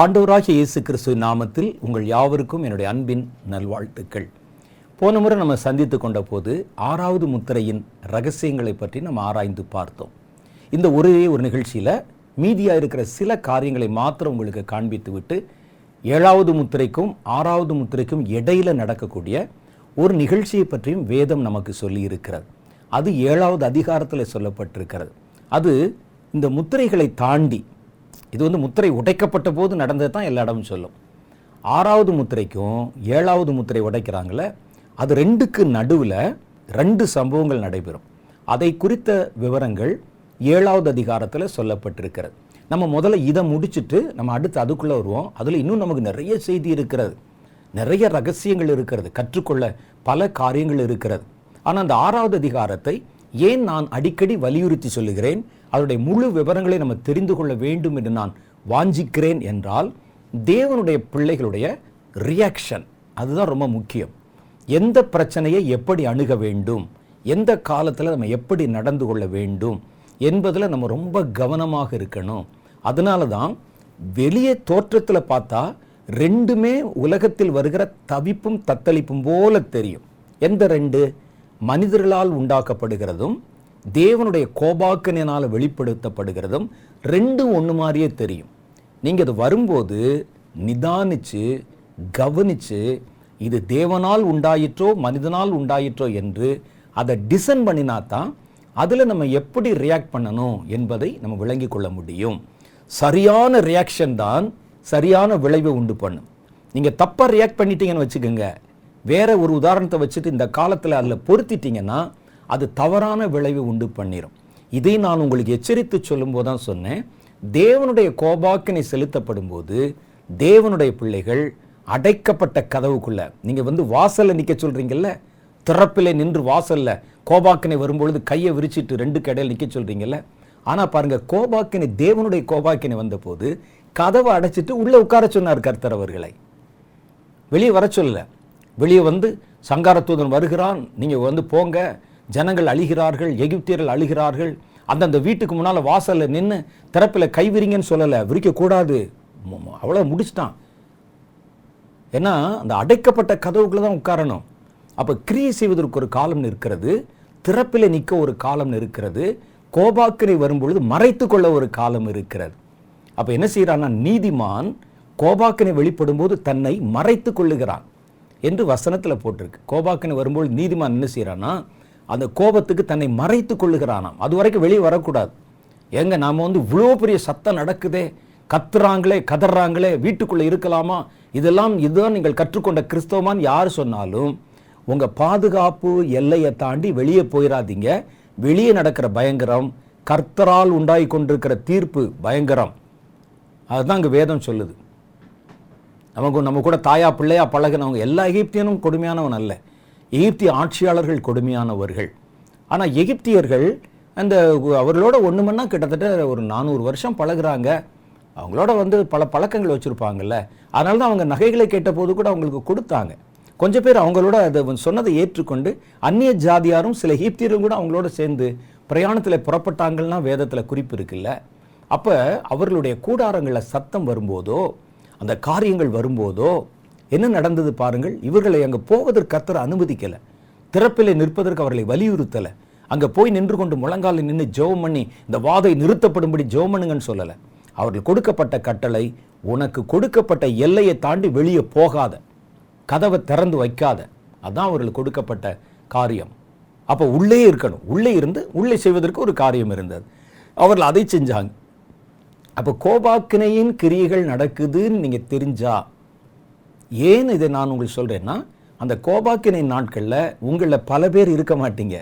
[0.00, 4.26] ஆண்டவராகிய இயேசு கிறிஸ்து நாமத்தில் உங்கள் யாவருக்கும் என்னுடைய அன்பின் நல்வாழ்த்துக்கள்.
[5.00, 6.52] போன முறை நம்ம சந்தித்து கொண்ட போது
[6.88, 7.80] ஆறாவது முத்திரையின்
[8.14, 10.10] ரகசியங்களை பற்றி நம்ம ஆராய்ந்து பார்த்தோம்.
[10.72, 11.92] இந்த ஒரே ஒரு நிகழ்ச்சியில்
[12.42, 15.38] மீதியாக இருக்கிற சில காரியங்களை மாத்திரம் உங்களுக்கு காண்பித்து விட்டு
[16.04, 19.46] ஏழாவது முத்திரைக்கும் ஆறாவது முத்திரைக்கும் இடையில நடக்கக்கூடிய
[19.96, 22.46] ஒரு நிகழ்ச்சியை பற்றியும் வேதம் நமக்கு சொல்லி இருக்கிறது
[22.92, 25.12] அது ஏழாவது அதிகாரத்தில் சொல்லப்பட்டிருக்கிறது.
[25.52, 25.74] அது
[26.34, 27.62] இந்த முத்திரைகளை தாண்டி
[28.34, 30.94] இது வந்து முத்திரை உடைக்கப்பட்ட போது நடந்தது தான் எல்லா இடமும் சொல்லும்.
[31.64, 34.46] ஆறாவது முத்திரைக்கும் ஏழாவது முத்திரை உடைக்கிறாங்களே
[34.98, 36.20] அது ரெண்டுக்கு நடுவில்
[36.80, 38.04] ரெண்டு சம்பவங்கள் நடைபெறும்.
[38.44, 39.92] அதை குறித்த விவரங்கள்
[40.40, 42.34] ஏழாவது அதிகாரத்தில் சொல்லப்பட்டிருக்கிறது.
[42.72, 45.28] நம்ம முதல்ல இதை முடிச்சுட்டு நம்ம அடுத்து அதுக்குள்ளே வருவோம்.
[45.40, 47.14] அதில் இன்னும் நமக்கு நிறைய செய்தி இருக்கிறது.
[47.74, 49.08] நிறைய ரகசியங்கள் இருக்கிறது.
[49.12, 49.64] கற்றுக்கொள்ள
[50.02, 51.24] பல காரியங்கள் இருக்கிறது.
[51.62, 52.94] ஆனால் அந்த ஆறாவது அதிகாரத்தை
[53.48, 55.40] ஏன் நான் அடிக்கடி வலியுறுத்தி சொல்லுகிறேன்?
[55.70, 58.34] அதனுடைய முழு விவரங்களை நம்ம தெரிந்து கொள்ள வேண்டும் என்று நான்
[58.68, 59.92] வாஞ்சிக்கிறேன் என்றால்
[60.44, 61.78] தேவனுடைய பிள்ளைகளுடைய
[62.14, 64.08] ரியாக்ஷன் அதுதான் ரொம்ப முக்கியம்.
[64.66, 66.88] எந்த பிரச்சனையை எப்படி அணுக வேண்டும்?
[67.22, 69.82] எந்த காலத்தில் நம்ம எப்படி நடந்து கொள்ள வேண்டும்?
[70.18, 72.44] என்பதில் நம்ம ரொம்ப கவனமாக இருக்கணும்.
[72.82, 73.58] அதனால தான்
[74.14, 75.74] வெளியே தோற்றத்தில் பார்த்தா
[76.10, 80.02] ரெண்டுமே உலகத்தில் வருகிற தவிப்பும் தத்தளிப்பும் போல தெரியும்.
[80.38, 81.14] எந்த ரெண்டு?
[81.60, 83.38] மனிதர்களால் உண்டாக்கப்படுகிறதும்
[83.84, 86.66] தேவனுடைய கோபாக்கனினால் வெளிப்படுத்தப்படுகிறதும்
[87.12, 88.50] ரெண்டும் ஒன்று மாதிரியே தெரியும்.
[89.02, 90.00] நீங்கள் அது வரும்போது
[90.68, 91.42] நிதானிச்சு
[92.18, 92.80] கவனிச்சு
[93.46, 96.48] இது தேவனால் உண்டாயிற்றோ மனிதனால் உண்டாயிற்றோ என்று
[97.00, 98.30] அதை டிசைன் பண்ணினா தான்
[98.76, 102.36] அதில் நம்ம எப்படி ரியாக்ட் பண்ணணும் என்பதை நம்ம விளங்கி கொள்ள முடியும்.
[102.90, 104.44] சரியான ரியாக்ஷன் தான்
[104.92, 106.26] சரியான விளைவை உண்டு பண்ணும்.
[106.74, 108.46] நீங்கள் தப்பாக ரியாக்ட் பண்ணிட்டீங்கன்னு வச்சுக்கோங்க.
[109.04, 111.98] வேற ஒரு உதாரணத்தை வச்சுட்டு இந்த காலத்தில் அதில் பொருத்திட்டீங்கன்னா
[112.54, 114.34] அது தவறான விளைவு உண்டு பண்ணிடும்
[114.72, 117.00] இதை நான் உங்களுக்கு எச்சரித்து சொல்லும்போது தான் சொன்னேன்.
[117.42, 119.78] தேவனுடைய கோபாக்கினை செலுத்தப்படும் போது
[120.30, 121.42] தேவனுடைய பிள்ளைகள்
[121.88, 125.10] அடைக்கப்பட்ட கதவுக்குள்ளே நீங்கள் வந்து வாசலில் நிற்க சொல்கிறீங்கல்ல
[125.66, 126.94] திறப்பிலே நின்று வாசலில்
[127.30, 130.18] கோபாக்கினை வரும்பொழுது கையை விரிச்சிட்டு ரெண்டு கடையில் நிற்க சொல்கிறீங்கல்ல
[130.70, 133.48] ஆனால் பாருங்கள் கோபாக்கினை தேவனுடைய கோபாக்கினை வந்தபோது
[133.96, 136.30] கதவை அடைச்சிட்டு உள்ளே உட்கார சொன்னார் கர்த்தர் அவர்களை.
[137.52, 138.20] வெளியே வர சொல்லல.
[138.78, 139.28] வெளியே வந்து
[139.68, 140.80] சங்காரத்தூதன் வருகிறான்.
[141.00, 141.78] நீங்கள் வந்து போங்க.
[142.36, 144.52] ஜனங்கள் அழுகிறார்கள் எகிப்தியர்கள் அழுகிறார்கள்.
[144.92, 146.56] அந்தந்த வீட்டுக்கு முன்னால் வாசலில் நின்று
[146.94, 148.98] திறப்பில் கைவிரிங்கன்னு சொல்லலை விரிக்கக்கூடாது
[149.82, 150.54] அவ்வளோ முடிச்சிட்டான்.
[152.16, 154.44] ஏன்னா அந்த அடைக்கப்பட்ட கதவுக்குள்ளே தான் உட்காரணும்.
[155.00, 156.92] அப்போ கிரியை செய்வதற்கு ஒரு காலம் இருக்கிறது
[157.44, 159.24] திறப்பில் நிற்க ஒரு காலம் இருக்கிறது
[159.76, 162.54] கோபாக்கினை வரும்பொழுது மறைத்து கொள்ள ஒரு காலம் இருக்கிறது.
[163.18, 164.68] அப்போ என்ன செய்கிறான்னா நீதிமான்
[165.18, 167.84] கோபாக்கினை வெளிப்படும் போது தன்னை மறைத்து கொள்ளுகிறான்
[168.42, 169.60] என்று வசனத்தில் போட்டிருக்கு.
[169.72, 171.52] கோபாக்கினை வரும்போது நீதிமான் என்ன செய்கிறான்னா
[172.12, 174.16] அந்த கோபத்துக்கு தன்னை மறைத்து கொள்ளுகிறானாம்.
[174.24, 175.30] அது வரைக்கும் வெளியே வரக்கூடாது.
[175.98, 178.04] ஏங்க நாம் வந்து இவ்வளோ பெரிய சத்தம் நடக்குதே?
[178.50, 179.92] கத்துறாங்களே கதறாங்களே?
[180.04, 180.98] வீட்டுக்குள்ளே இருக்கலாமா?
[181.38, 184.32] இதெல்லாம் இதுதான் நீங்கள் கற்றுக்கொண்ட கிறிஸ்தவமான்னு யார் சொன்னாலும்
[184.92, 187.88] உங்கள் பாதுகாப்பு எல்லையை தாண்டி வெளியே போயிடாதீங்க
[188.46, 189.68] வெளியே நடக்கிற பயங்கரம்
[190.10, 192.72] கர்த்தரால் உண்டாகி கொண்டிருக்கிற தீர்ப்பு பயங்கரம்.
[193.70, 194.74] அதுதான் அங்கே வேதம் சொல்லுது.
[196.16, 199.52] நமக்கு நம்ம கூட தாயா பிள்ளையா பழகினவங்க எல்லா எகிப்தியனும் கொடுமையானவன் அல்ல.
[200.12, 202.10] எகிப்திய ஆட்சியாளர்கள் கொடுமையானவர்கள்.
[202.70, 203.66] ஆனால் எகிப்தியர்கள்
[204.16, 204.34] அந்த
[204.82, 207.68] அவர்களோட ஒன்று மணி கிட்டத்தட்ட ஒரு நானூறு வருஷம் பழகுறாங்க.
[208.36, 210.36] அவங்களோட வந்து பல பழக்கங்கள் வச்சுருப்பாங்கல்ல.
[210.76, 213.12] அதனால தான் அவங்க நகைகளை கேட்டபோது கூட அவங்களுக்கு கொடுத்தாங்க.
[213.60, 215.70] கொஞ்சம் பேர் அவங்களோட அதை சொன்னதை ஏற்றுக்கொண்டு
[216.08, 218.48] அந்நிய ஜாதியாரும் சில எகிப்தியரும் கூட அவங்களோட சேர்ந்து
[218.90, 221.30] பிரயாணத்தில் புறப்பட்டாங்கன்னா வேதத்தில் குறிப்பு இருக்குல்ல.
[221.96, 222.14] அப்போ
[222.54, 224.60] அவர்களுடைய கூடாரங்களில் சத்தம் வரும்போதோ
[225.20, 226.50] அந்த காரியங்கள் வரும்போதோ
[227.16, 230.18] என்ன நடந்தது பாருங்கள் இவர்களை அங்கே போவதற்கு கத்தர் அனுமதிக்கலை.
[230.74, 232.50] திறப்பிலே நிற்பதற்கு அவர்களை வலியுறுத்தலை.
[232.92, 237.34] அங்கே போய் நின்று கொண்டு முழங்காலில் நின்று ஜெபம் பண்ணி இந்த வாதை நிறுத்தப்படும்படி ஜெபம் பண்ணுங்கன்னு சொல்லலை.
[237.80, 239.04] அவர்கள் கொடுக்கப்பட்ட கட்டளை
[239.52, 242.14] உனக்கு கொடுக்கப்பட்ட எல்லையை தாண்டி வெளியே போகாத.
[242.88, 244.00] கதவை திறந்து வைக்காத.
[244.46, 245.46] அதான் அவர்கள் கொடுக்கப்பட்ட
[245.94, 246.32] காரியம்.
[246.92, 247.82] அப்போ உள்ளே இருக்கணும்.
[247.94, 250.04] உள்ளே இருந்து உள்ளே செய்வதற்கு ஒரு காரியம் இருந்தது.
[250.56, 251.50] அவர்கள் அதை செஞ்சாங்க.
[252.58, 255.74] அப்போ கோபாக்கினையின் கிரியைகள் நடக்குதுன்னு நீங்கள் தெரிஞ்சா
[256.90, 258.46] ஏன் இதை நான் உங்களுக்கு சொல்கிறேன்னா
[258.76, 261.96] அந்த கோபாக்கினை நாட்களில் உங்களில் பல பேர் இருக்க மாட்டீங்க.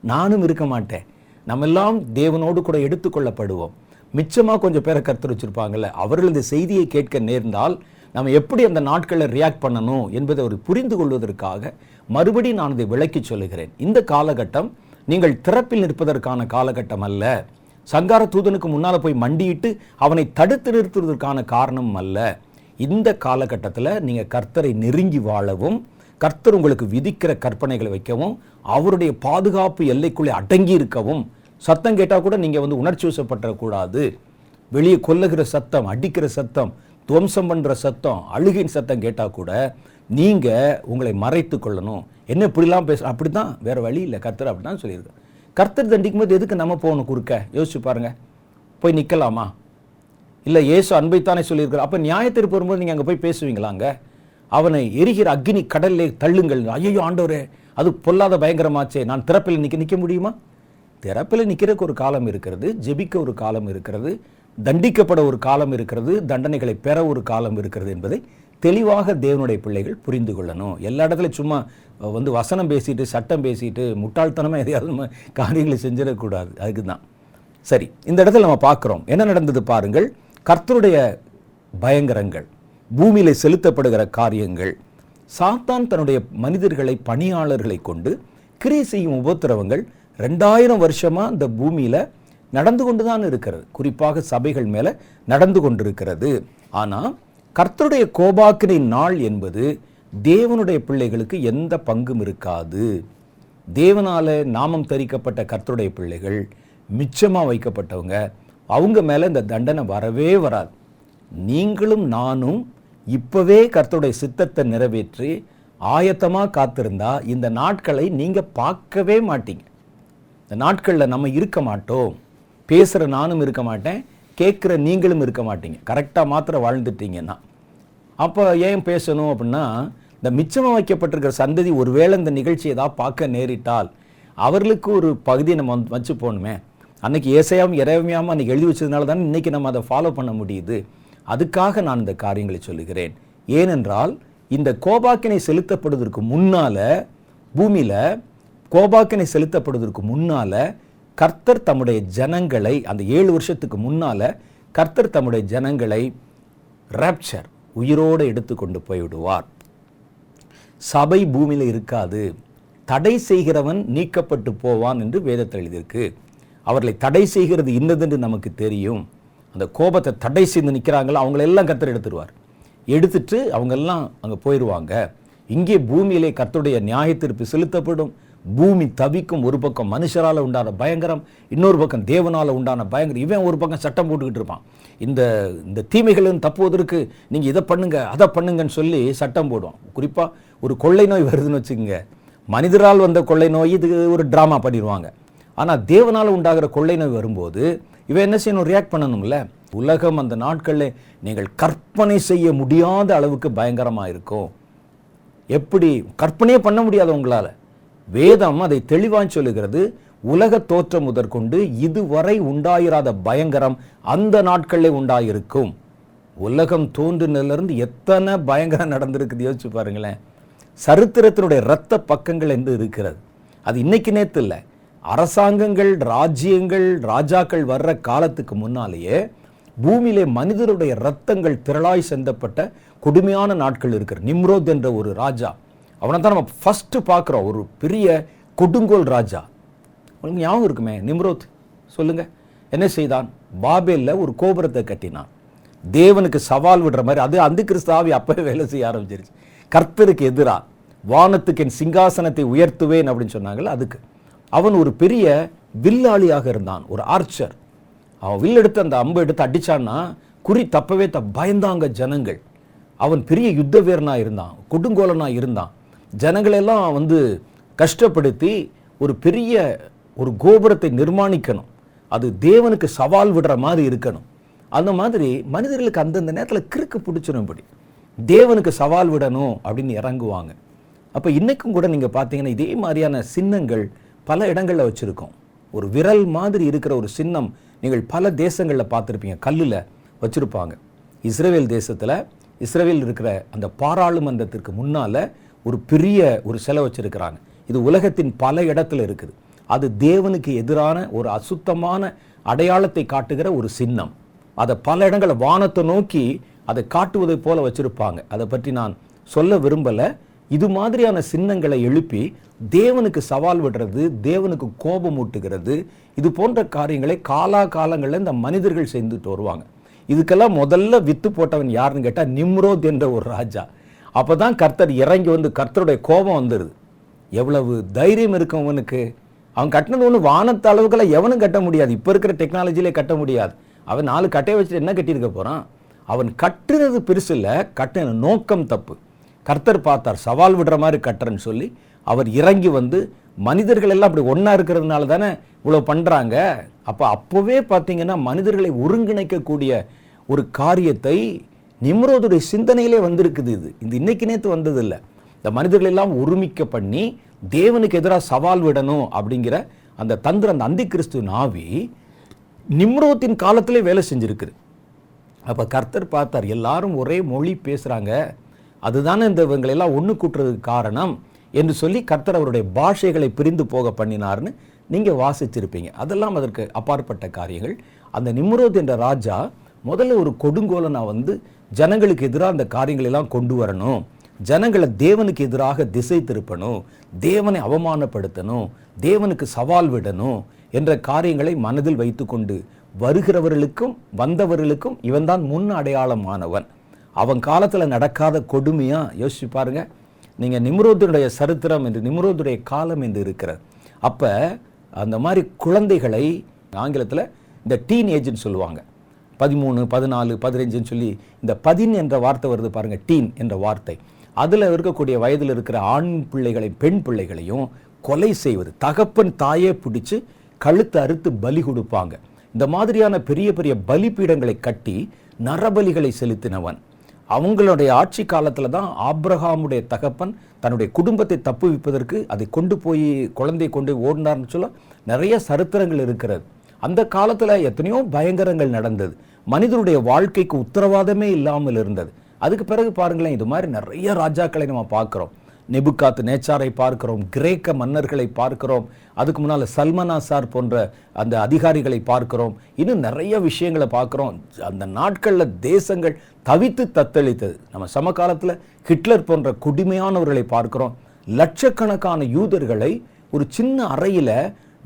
[0.00, 1.04] நானும் இருக்க மாட்டேன்.
[1.46, 3.74] நம்ம எல்லாம் தேவனோடு கூட எடுத்துக்கொள்ளப்படுவோம்
[4.14, 7.74] மிச்சமாக கொஞ்சம் பேரை கருத்து வச்சுருப்பாங்கல்ல அவர்கள் இந்த செய்தியை கேட்க நேர்ந்தால்
[8.12, 11.72] நம்ம எப்படி அந்த நாட்களில் ரியாக்ட் பண்ணணும் என்பதை ஒரு புரிந்து கொள்வதற்காக
[12.08, 13.72] மறுபடி நான் இதை விளக்கி சொல்லுகிறேன்.
[13.76, 14.70] இந்த காலகட்டம்
[15.04, 17.46] நீங்கள் திறப்பில் நிற்பதற்கான காலகட்டம் அல்ல.
[17.82, 22.38] சங்கார தூதனுக்கு முன்னால் போய் மண்டியிட்டு அவனை தடுத்து நிறுத்துவதற்கான காரணம் அல்ல.
[22.78, 25.78] இந்த காலகட்டத்தில் நீங்கள் கர்த்தரை நெருங்கி வாழவும்
[26.20, 28.34] கர்த்தர் உங்களுக்கு விதிக்கிற கற்பனைகளை வைக்கவும்
[28.76, 31.22] அவருடைய பாதுகாப்பு எல்லைக்குள்ளே அடங்கி இருக்கவும்
[31.62, 34.02] சத்தம் கேட்டால் கூட நீங்கள் வந்து உணர்ச்சி வசப்பட்டுறக்கூடாது
[34.72, 36.72] வெளியே கொல்லுகிற சத்தம் அடிக்கிற சத்தம்
[37.08, 39.50] துவம்சம் பண்ணுற சத்தம் அழுகின் சத்தம் கேட்டால் கூட
[40.18, 42.02] நீங்கள் உங்களை மறைத்து கொள்ளணும்.
[42.32, 44.18] என்ன இப்படிலாம் பேச அப்படி தான் வேறு வழி இல்லை.
[44.26, 45.18] கர்த்தர் அப்படி தான் சொல்லியிருக்கேன்
[45.56, 47.34] கர்த்தர் தண்டிக்கும் போது எதுக்கு நம்ம போகணும் குறுக்க?
[47.56, 48.16] யோசிச்சு பாருங்கள்
[48.82, 49.46] போய் நிற்கலாமா
[50.48, 51.86] இல்லை இயேசு அன்பைத்தானே சொல்லியிருக்கிறார்.
[51.86, 53.86] அப்போ நியாயத்திற்கு வரும்போது நீங்கள் அங்கே போய் பேசுவீங்களாங்க
[54.52, 56.62] அவனை எரிகிற அக்னி கடல்லே தள்ளுங்கள்.
[56.76, 57.40] ஐயோ ஆண்டவரே
[57.80, 59.00] அது பொல்லாத பயங்கரமாச்சே.
[59.10, 60.30] நான் திறப்பில் நிற்க நிற்க முடியுமா?
[61.02, 64.10] திறப்பில் நிற்கிறதுக்கு ஒரு காலம் இருக்கிறது ஜெபிக்க ஒரு காலம் இருக்கிறது
[64.58, 68.18] தண்டிக்கப்பட ஒரு காலம் இருக்கிறது தண்டனைகளை பெற ஒரு காலம் இருக்கிறது என்பதை
[68.62, 70.74] தெளிவாக தேவனுடைய பிள்ளைகள் புரிந்து கொள்ளணும்.
[70.88, 71.58] எல்லா இடத்துலையும் சும்மா
[72.16, 75.06] வந்து வசனம் பேசிட்டு சட்டம் பேசிட்டு முட்டாள்தனமாக எதையாவது நம்ம
[75.40, 76.50] காரியங்களை செஞ்சிடக்கூடாது.
[76.62, 77.04] அதுக்கு தான்
[77.70, 79.04] சரி இந்த இடத்துல நம்ம பார்க்குறோம்.
[79.12, 80.08] என்ன நடந்தது பாருங்கள்.
[80.46, 80.98] கர்த்தருடைய
[81.74, 82.46] பயங்கரங்கள்
[82.90, 84.72] பூமியில் செலுத்தப்படுகிற காரியங்கள்
[85.30, 88.10] சாத்தான் தன்னுடைய மனிதர்களை பணியாளர்களை கொண்டு
[88.60, 89.82] கிரியை செய்யும் உபத்திரவங்கள்
[90.18, 92.00] ரெண்டாயிரம் வருஷமாக இந்த பூமியில்
[92.52, 93.64] நடந்து கொண்டு தான் இருக்கிறது.
[93.76, 94.92] குறிப்பாக சபைகள் மேலே
[95.28, 96.30] நடந்து கொண்டிருக்கிறது.
[96.80, 97.10] ஆனால்
[97.56, 99.64] கர்த்தருடைய கோபாக்கினை நாள் என்பது
[100.12, 102.86] தேவனுடைய பிள்ளைகளுக்கு எந்த பங்கும் இருக்காது.
[103.68, 106.40] தேவனால் நாமம் தரிக்கப்பட்ட கர்த்தருடைய பிள்ளைகள்
[106.88, 108.16] மிச்சமாக வைக்கப்பட்டவங்க
[108.76, 110.70] அவங்க மேலே இந்த தண்டனை வரவே வராது.
[111.30, 112.60] நீங்களும் நானும்
[113.06, 115.30] இப்போவே கர்த்தருடைய சித்தத்தை நிறைவேற்றி
[115.80, 119.64] ஆயத்தமாக காத்திருந்தா இந்த நாட்களை நீங்கள் பார்க்கவே மாட்டீங்க.
[120.42, 122.12] இந்த நாட்களில் நம்ம இருக்க மாட்டோம்.
[122.68, 124.00] பேசுகிற நானும் இருக்க மாட்டேன்.
[124.38, 125.78] கேட்குற நீங்களும் இருக்க மாட்டீங்க.
[125.90, 127.36] கரெக்டாக மாத்திரம் வாழ்ந்துட்டீங்கன்னா.
[128.18, 129.64] அப்போ ஏன் பேசணும் அப்படின்னா
[130.20, 133.88] இந்த மிச்சமாக வைக்கப்பட்டிருக்கிற சந்ததி ஒருவேளை இந்த நிகழ்ச்சி ஏதாவது பார்க்க நேரிட்டால்
[134.38, 136.54] அவர்களுக்கு ஒரு பகுதியை நம்ம வந்து வச்சு போகணுமே
[137.06, 140.76] அன்னைக்கு ஏசையாவும் இறைமையாமல் அன்னைக்கு எழுதி வச்சதுனால தான் இன்னைக்கு நம்ம அதை ஃபாலோ பண்ண முடியுது.
[141.32, 143.12] அதுக்காக நான் இந்த காரியங்களை சொல்லுகிறேன்.
[143.48, 144.12] ஏனென்றால்
[144.56, 146.84] இந்த கோபாக்கினை செலுத்தப்படுவதற்கு முன்னால்
[147.54, 148.00] பூமியில்
[148.72, 150.52] கோபாக்கினை செலுத்தப்படுவதற்கு முன்னால
[151.18, 154.28] கர்த்தர் தம்முடைய ஜனங்களை அந்த ஏழு வருஷத்துக்கு முன்னால்
[154.74, 156.02] கர்த்தர் தம்முடைய ஜனங்களை
[156.90, 157.48] ரேப்சர்
[157.80, 159.46] உயிரோடு எடுத்துக்கொண்டு போய்விடுவார்.
[160.82, 162.22] சபை பூமியில் இருக்காது.
[162.88, 166.04] தடை செய்கிறவன் நீக்கப்பட்டு போவான் என்று வேதத்தில் எழுதியிருக்கு.
[166.68, 169.02] அவர்களை தடை செய்கிறது இன்னதென்று நமக்கு தெரியும்.
[169.54, 171.18] அந்த கோபத்தை தடை செய்து நிற்கிறாங்களோ?
[171.24, 172.32] அவங்களெல்லாம் கத்தர் எடுத்துருவார்.
[172.96, 174.92] எடுத்துட்டு அவங்கெல்லாம் அங்கே போயிடுவாங்க
[175.56, 178.10] இங்கே பூமியிலே கர்த்தருடைய நியாயத்தீர்ப்பு செலுத்தப்படும்.
[178.44, 181.22] பூமி தவிக்கும் ஒரு பக்கம் மனுஷரால் உண்டான பயங்கரம்
[181.54, 183.22] இன்னொரு பக்கம் தேவனால் உண்டான பயங்கரம்.
[183.26, 184.62] இவன் ஒரு பக்கம் சட்டம் போட்டுக்கிட்டு இருப்பான்.
[185.06, 185.20] இந்த
[185.68, 186.98] இந்த தீமைகளின் தப்புவதற்கு
[187.32, 189.78] நீங்கள் இதை பண்ணுங்க அதை பண்ணுங்கன்னு சொல்லி சட்டம் போடுவான்.
[189.96, 190.28] குறிப்பாக
[190.66, 191.98] ஒரு கொள்ளை நோய் வருதுன்னு வச்சுக்கோங்க.
[192.54, 195.08] மனிதரால் வந்த கொள்ளை நோய் இது ஒரு ட்ராமா பண்ணிடுவாங்க.
[195.60, 197.62] ஆனால் தேவனால் உண்டாகிற கொள்ளை நோய் வரும்போது
[198.10, 198.68] இவன் என்ன செய்யணும்?
[198.70, 199.36] ரியாக்ட் பண்ணணும்ல?
[199.80, 200.94] உலகம் அந்த நாட்களில்
[201.26, 204.48] நீங்கள் கற்பனை செய்ய முடியாத அளவுக்கு பயங்கரமாக இருக்கும்.
[205.58, 205.90] எப்படி?
[206.22, 207.50] கற்பனையே பண்ண முடியாது உங்களால்.
[208.08, 209.80] வேதம் அதை தெளிவாக சொல்லுகிறது.
[210.32, 213.76] உலக தோற்றம் முதற்கொண்டு இதுவரை உண்டாயிராத பயங்கரம்
[214.14, 215.70] அந்த நாட்களில் உண்டாயிருக்கும்.
[216.36, 220.18] உலகம் தோன்றினதுலேருந்து எத்தனை பயங்கரம் நடந்திருக்குது யோசிச்சு பாருங்களேன்.
[220.86, 223.18] சரித்திரத்தினுடைய இரத்த பக்கங்கள் என்று இருக்கிறது?
[223.66, 224.58] அது இன்னைக்கு நேற்று இல்லை.
[225.12, 229.18] அரசாங்கங்கள் ராஜ்யங்கள் ராஜாக்கள் வர்ற காலத்துக்கு முன்னாலேயே
[229.76, 232.72] பூமியிலே மனிதருடைய ரத்தங்கள் திரளாய் செந்தப்பட்ட
[233.04, 235.50] கொடுமையான நாட்கள் இருக்கிற நிம்ரோத் என்ற ஒரு ராஜா.
[236.02, 237.46] அவனை தான் நம்ம ஃபஸ்ட்டு பார்க்குறோம்.
[237.50, 239.40] ஒரு பெரிய கொடுங்கோல் ராஜா.
[240.14, 240.94] உங்களுக்கு ஞாபகம் இருக்குமே?
[241.00, 241.44] நிம்ரோத்
[241.96, 242.22] சொல்லுங்க.
[242.70, 243.28] என்ன செய்தான்?
[243.60, 245.28] பாபேலில் ஒரு கோபுரத்தை கட்டினான்.
[245.84, 249.32] தேவனுக்கு சவால் விடுற மாதிரி அது அந்த கிறிஸ்தாவி அப்பவே வேலை செய்ய ஆரம்பிச்சிருச்சு.
[249.72, 250.62] கர்த்தருக்கு எதிராக
[251.04, 253.98] வானத்துக்கு என் சிங்காசனத்தை உயர்த்துவேன் அப்படின்னு சொன்னாங்கல்ல அதுக்கு.
[254.52, 255.26] அவன் ஒரு பெரிய
[255.84, 257.54] வில்லாளியாக இருந்தான் ஒரு ஆர்ச்சர்
[258.22, 259.96] அவன் வில் எடுத்து அந்த அம்பை எடுத்து அடிச்சான்னா
[260.46, 262.38] குறி தப்பவே த பயந்தாங்க ஜனங்கள்.
[263.00, 265.72] அவன் பெரிய யுத்த வீரனாக இருந்தான் கொடுங்கோலனாக இருந்தான்.
[266.12, 267.18] ஜனங்களெல்லாம் வந்து
[267.78, 268.52] கஷ்டப்படுத்தி
[269.00, 269.54] ஒரு பெரிய
[270.20, 271.68] ஒரு கோபுரத்தை நிர்மாணிக்கணும்.
[272.12, 274.26] அது தேவனுக்கு சவால் விடுற மாதிரி இருக்கணும்.
[274.72, 277.62] அந்த மாதிரி மனிதர்களுக்கு அந்தந்த நேரத்தில் கிறுக்கு பிடிச்சிரும்படி
[278.18, 280.50] தேவனுக்கு சவால் விடணும் அப்படின்னு இறங்குவாங்க.
[281.14, 283.84] அப்போ இன்றைக்கும் கூட நீங்கள் பார்த்தீங்கன்னா இதே மாதிரியான சின்னங்கள்
[284.30, 285.32] பல இடங்களில் வச்சுருக்கோம்.
[285.76, 287.48] ஒரு விரல் மாதிரி இருக்கிற ஒரு சின்னம்
[287.82, 289.36] நீங்கள் பல தேசங்களில் பார்த்துருப்பீங்க.
[289.46, 289.80] கல்லில்
[290.22, 290.72] வச்சுருப்பாங்க.
[291.24, 292.16] இஸ்ரேல் தேசத்தில்
[292.64, 295.20] இஸ்ரேல் இருக்கிற அந்த பாராளுமன்றத்திற்கு முன்னால்
[295.66, 297.38] ஒரு பெரிய ஒரு சிலை வச்சுருக்கிறாங்க.
[297.70, 299.32] இது உலகத்தின் பல இடத்துல இருக்குது.
[299.74, 302.02] அது தேவனுக்கு எதிரான ஒரு அசுத்தமான
[302.52, 304.12] அடையாளத்தை காட்டுகிற ஒரு சின்னம்.
[304.62, 306.24] அதை பல இடங்களை வானத்தை நோக்கி
[306.70, 308.18] அதை காட்டுவதை போல வச்சுருப்பாங்க.
[308.34, 308.94] அதை பற்றி நான்
[309.34, 310.08] சொல்ல விரும்பலை.
[310.56, 312.22] இது மாதிரியான சின்னங்களை எழுப்பி
[312.60, 315.74] தேவனுக்கு சவால் விடுறது தேவனுக்கு கோபம் ஊட்டுகிறது
[316.18, 319.64] இது போன்ற காரியங்களை காலா காலங்களில் இந்த மனிதர்கள் செய்துட்டு வருவாங்க.
[320.08, 323.62] இதுக்கெல்லாம் முதல்ல வித்து போட்டவன் யாருன்னு கேட்டால் நிம்ரோத் என்ற ஒரு ராஜா.
[324.12, 326.72] அப்போ தான் கர்த்தர் இறங்கி வந்து கர்த்தருடைய கோபம் வந்துடுது
[327.32, 329.00] எவ்வளவு தைரியம் இருக்கும் அவனுக்கு.
[329.56, 331.92] அவன் கட்டினது ஒன்று வானத்த அளவுக்கெல்லாம் எவனும் கட்ட முடியாது.
[331.98, 333.52] இப்போ இருக்கிற டெக்னாலஜியிலே கட்ட முடியாது.
[333.84, 335.62] அவன் நாலு கட்டையை வச்சுட்டு என்ன கட்டியிருக்க போகிறான்
[336.08, 338.94] அவன் கட்டுறது பெருசு இல்லை கட்டின நோக்கம் தப்பு.
[339.46, 341.66] கர்த்தர் பார்த்தார் சவால் விடுற மாதிரி கட்டுறேன்னு சொல்லி
[342.12, 342.98] அவர் இறங்கி வந்து
[343.48, 345.28] மனிதர்கள் எல்லாம் அப்படி ஒன்றா இருக்கிறதுனால தானே
[345.60, 346.36] இவ்வளோ பண்ணுறாங்க
[346.90, 349.72] அப்போ அப்போவே பார்த்தீங்கன்னா மனிதர்களை ஒருங்கிணைக்கக்கூடிய
[350.32, 351.16] ஒரு காரியத்தை
[351.80, 353.68] நிம்ரோதுடைய சிந்தனையிலே வந்திருக்குது இது.
[353.82, 354.98] இந்த இன்னைக்கு நேற்று வந்ததில்லை.
[355.38, 357.02] இந்த மனிதர்கள் எல்லாம் ஒருமிக்க பண்ணி
[357.56, 359.56] தேவனுக்கு எதிராக சவால் விடணும் அப்படிங்கிற
[360.02, 361.66] அந்த தந்திர அந்த அந்தி கிறிஸ்து நாவி
[362.80, 364.52] நிம்ரோத்தின் காலத்திலே வேலை செஞ்சுருக்குது.
[365.50, 368.12] அப்போ கர்த்தர் பார்த்தார் எல்லாரும் ஒரே மொழி பேசுகிறாங்க
[368.82, 371.14] அதுதானே இந்த இவங்களெல்லாம் ஒன்று கூட்டுறதுக்கு காரணம்.
[371.60, 374.50] என்று சொல்லி கர்த்தர் அவருடைய பாஷைகளை பிரிந்து போக பண்ணினார்னு
[374.94, 375.90] நீங்கள் வாசிச்சிருப்பீங்க.
[376.02, 377.76] அதெல்லாம் அதற்கு அப்பாற்பட்ட காரியங்கள்.
[378.16, 379.38] அந்த நிம்ரோத் என்ற ராஜா
[379.88, 381.32] முதல்ல ஒரு கொடுங்கோலனா வந்து
[381.80, 384.00] ஜனங்களுக்கு எதிராக அந்த காரியங்களை எல்லாம் கொண்டு வரணும்.
[384.50, 386.80] ஜனங்களை தேவனுக்கு எதிராக திசை திருப்பணும்.
[387.28, 388.66] தேவனை அவமானப்படுத்தணும்.
[389.06, 390.38] தேவனுக்கு சவால் விடணும்
[390.78, 392.56] என்ற காரியங்களை மனதில் வைத்துக்கொண்டு
[393.02, 396.66] வருகிறவர்களுக்கும் வந்தவர்களுக்கும் இவன்தான் முன் அடையாளமானவன்.
[397.22, 399.82] அவன் காலத்தில் நடக்காத கொடுமையாக யோசிச்சு பாருங்க.
[400.42, 403.60] நீங்கள் நிம்ரோதுடைய சரித்திரம் என்று நிம்ரோத்துடைய காலம் என்று இருக்கிறது.
[404.08, 404.30] அப்போ
[405.02, 406.24] அந்த மாதிரி குழந்தைகளை
[406.84, 407.24] ஆங்கிலத்தில்
[407.64, 408.80] இந்த டீன் ஏஜ்னு சொல்லுவாங்க.
[409.40, 411.10] பதிமூணு பதினாலு பதினஞ்சுன்னு சொல்லி
[411.42, 413.96] இந்த பதின் என்ற வார்த்தை வருது பாருங்கள் டீன் என்ற வார்த்தை.
[414.42, 417.64] அதில் இருக்கக்கூடிய வயதில் இருக்கிற ஆண் பிள்ளைகளையும் பெண் பிள்ளைகளையும்
[418.08, 418.70] கொலை செய்வது.
[418.84, 420.16] தகப்பன் தாயே பிடிச்சி
[420.64, 422.14] கழுத்து அறுத்து பலி கொடுப்பாங்க.
[422.54, 424.96] இந்த மாதிரியான பெரிய பெரிய பலிப்பீடங்களை கட்டி
[425.48, 426.78] நரபலிகளை செலுத்தினவன்.
[427.34, 430.32] அவங்களுடைய ஆட்சி காலத்தில் தான் ஆப்ரஹாமுடைய தகப்பன்
[430.62, 433.08] தன்னுடைய குடும்பத்தை தப்புவிப்பதற்கு அதை கொண்டு போய்
[433.40, 434.68] குழந்தையை கொண்டு ஓடினார்னு சொல்ல
[435.10, 436.42] நிறைய சரித்திரங்கள் இருக்கிறது.
[436.86, 439.12] அந்த காலத்தில் எத்தனையோ பயங்கரங்கள் நடந்தது.
[439.46, 442.10] மனிதனுடைய வாழ்க்கைக்கு உத்தரவாதமே இல்லாமல் இருந்தது.
[442.44, 445.32] அதுக்கு பிறகு பாருங்களேன் இது மாதிரி நிறைய ராஜாக்களை நம்ம பார்க்குறோம்.
[445.72, 448.84] நெபுக்காத்து நேச்சாரை பார்க்கிறோம் கிரேக்க மன்னர்களை பார்க்கிறோம்
[449.20, 450.74] அதுக்கு முன்னால் சல்மனா சார் போன்ற
[451.20, 452.54] அந்த அதிகாரிகளை பார்க்கிறோம்.
[452.80, 454.36] இன்னும் நிறைய விஷயங்களை பார்க்குறோம்.
[454.68, 456.14] அந்த நாட்களில் தேசங்கள்
[456.48, 457.56] தவித்து தத்தளித்தது.
[457.72, 458.54] நம்ம சமகாலத்தில்
[458.90, 460.94] ஹிட்லர் போன்ற கொடுமையானவர்களை பார்க்கிறோம்.
[461.26, 462.92] லட்சக்கணக்கான யூதர்களை
[463.36, 464.36] ஒரு சின்ன அறையில்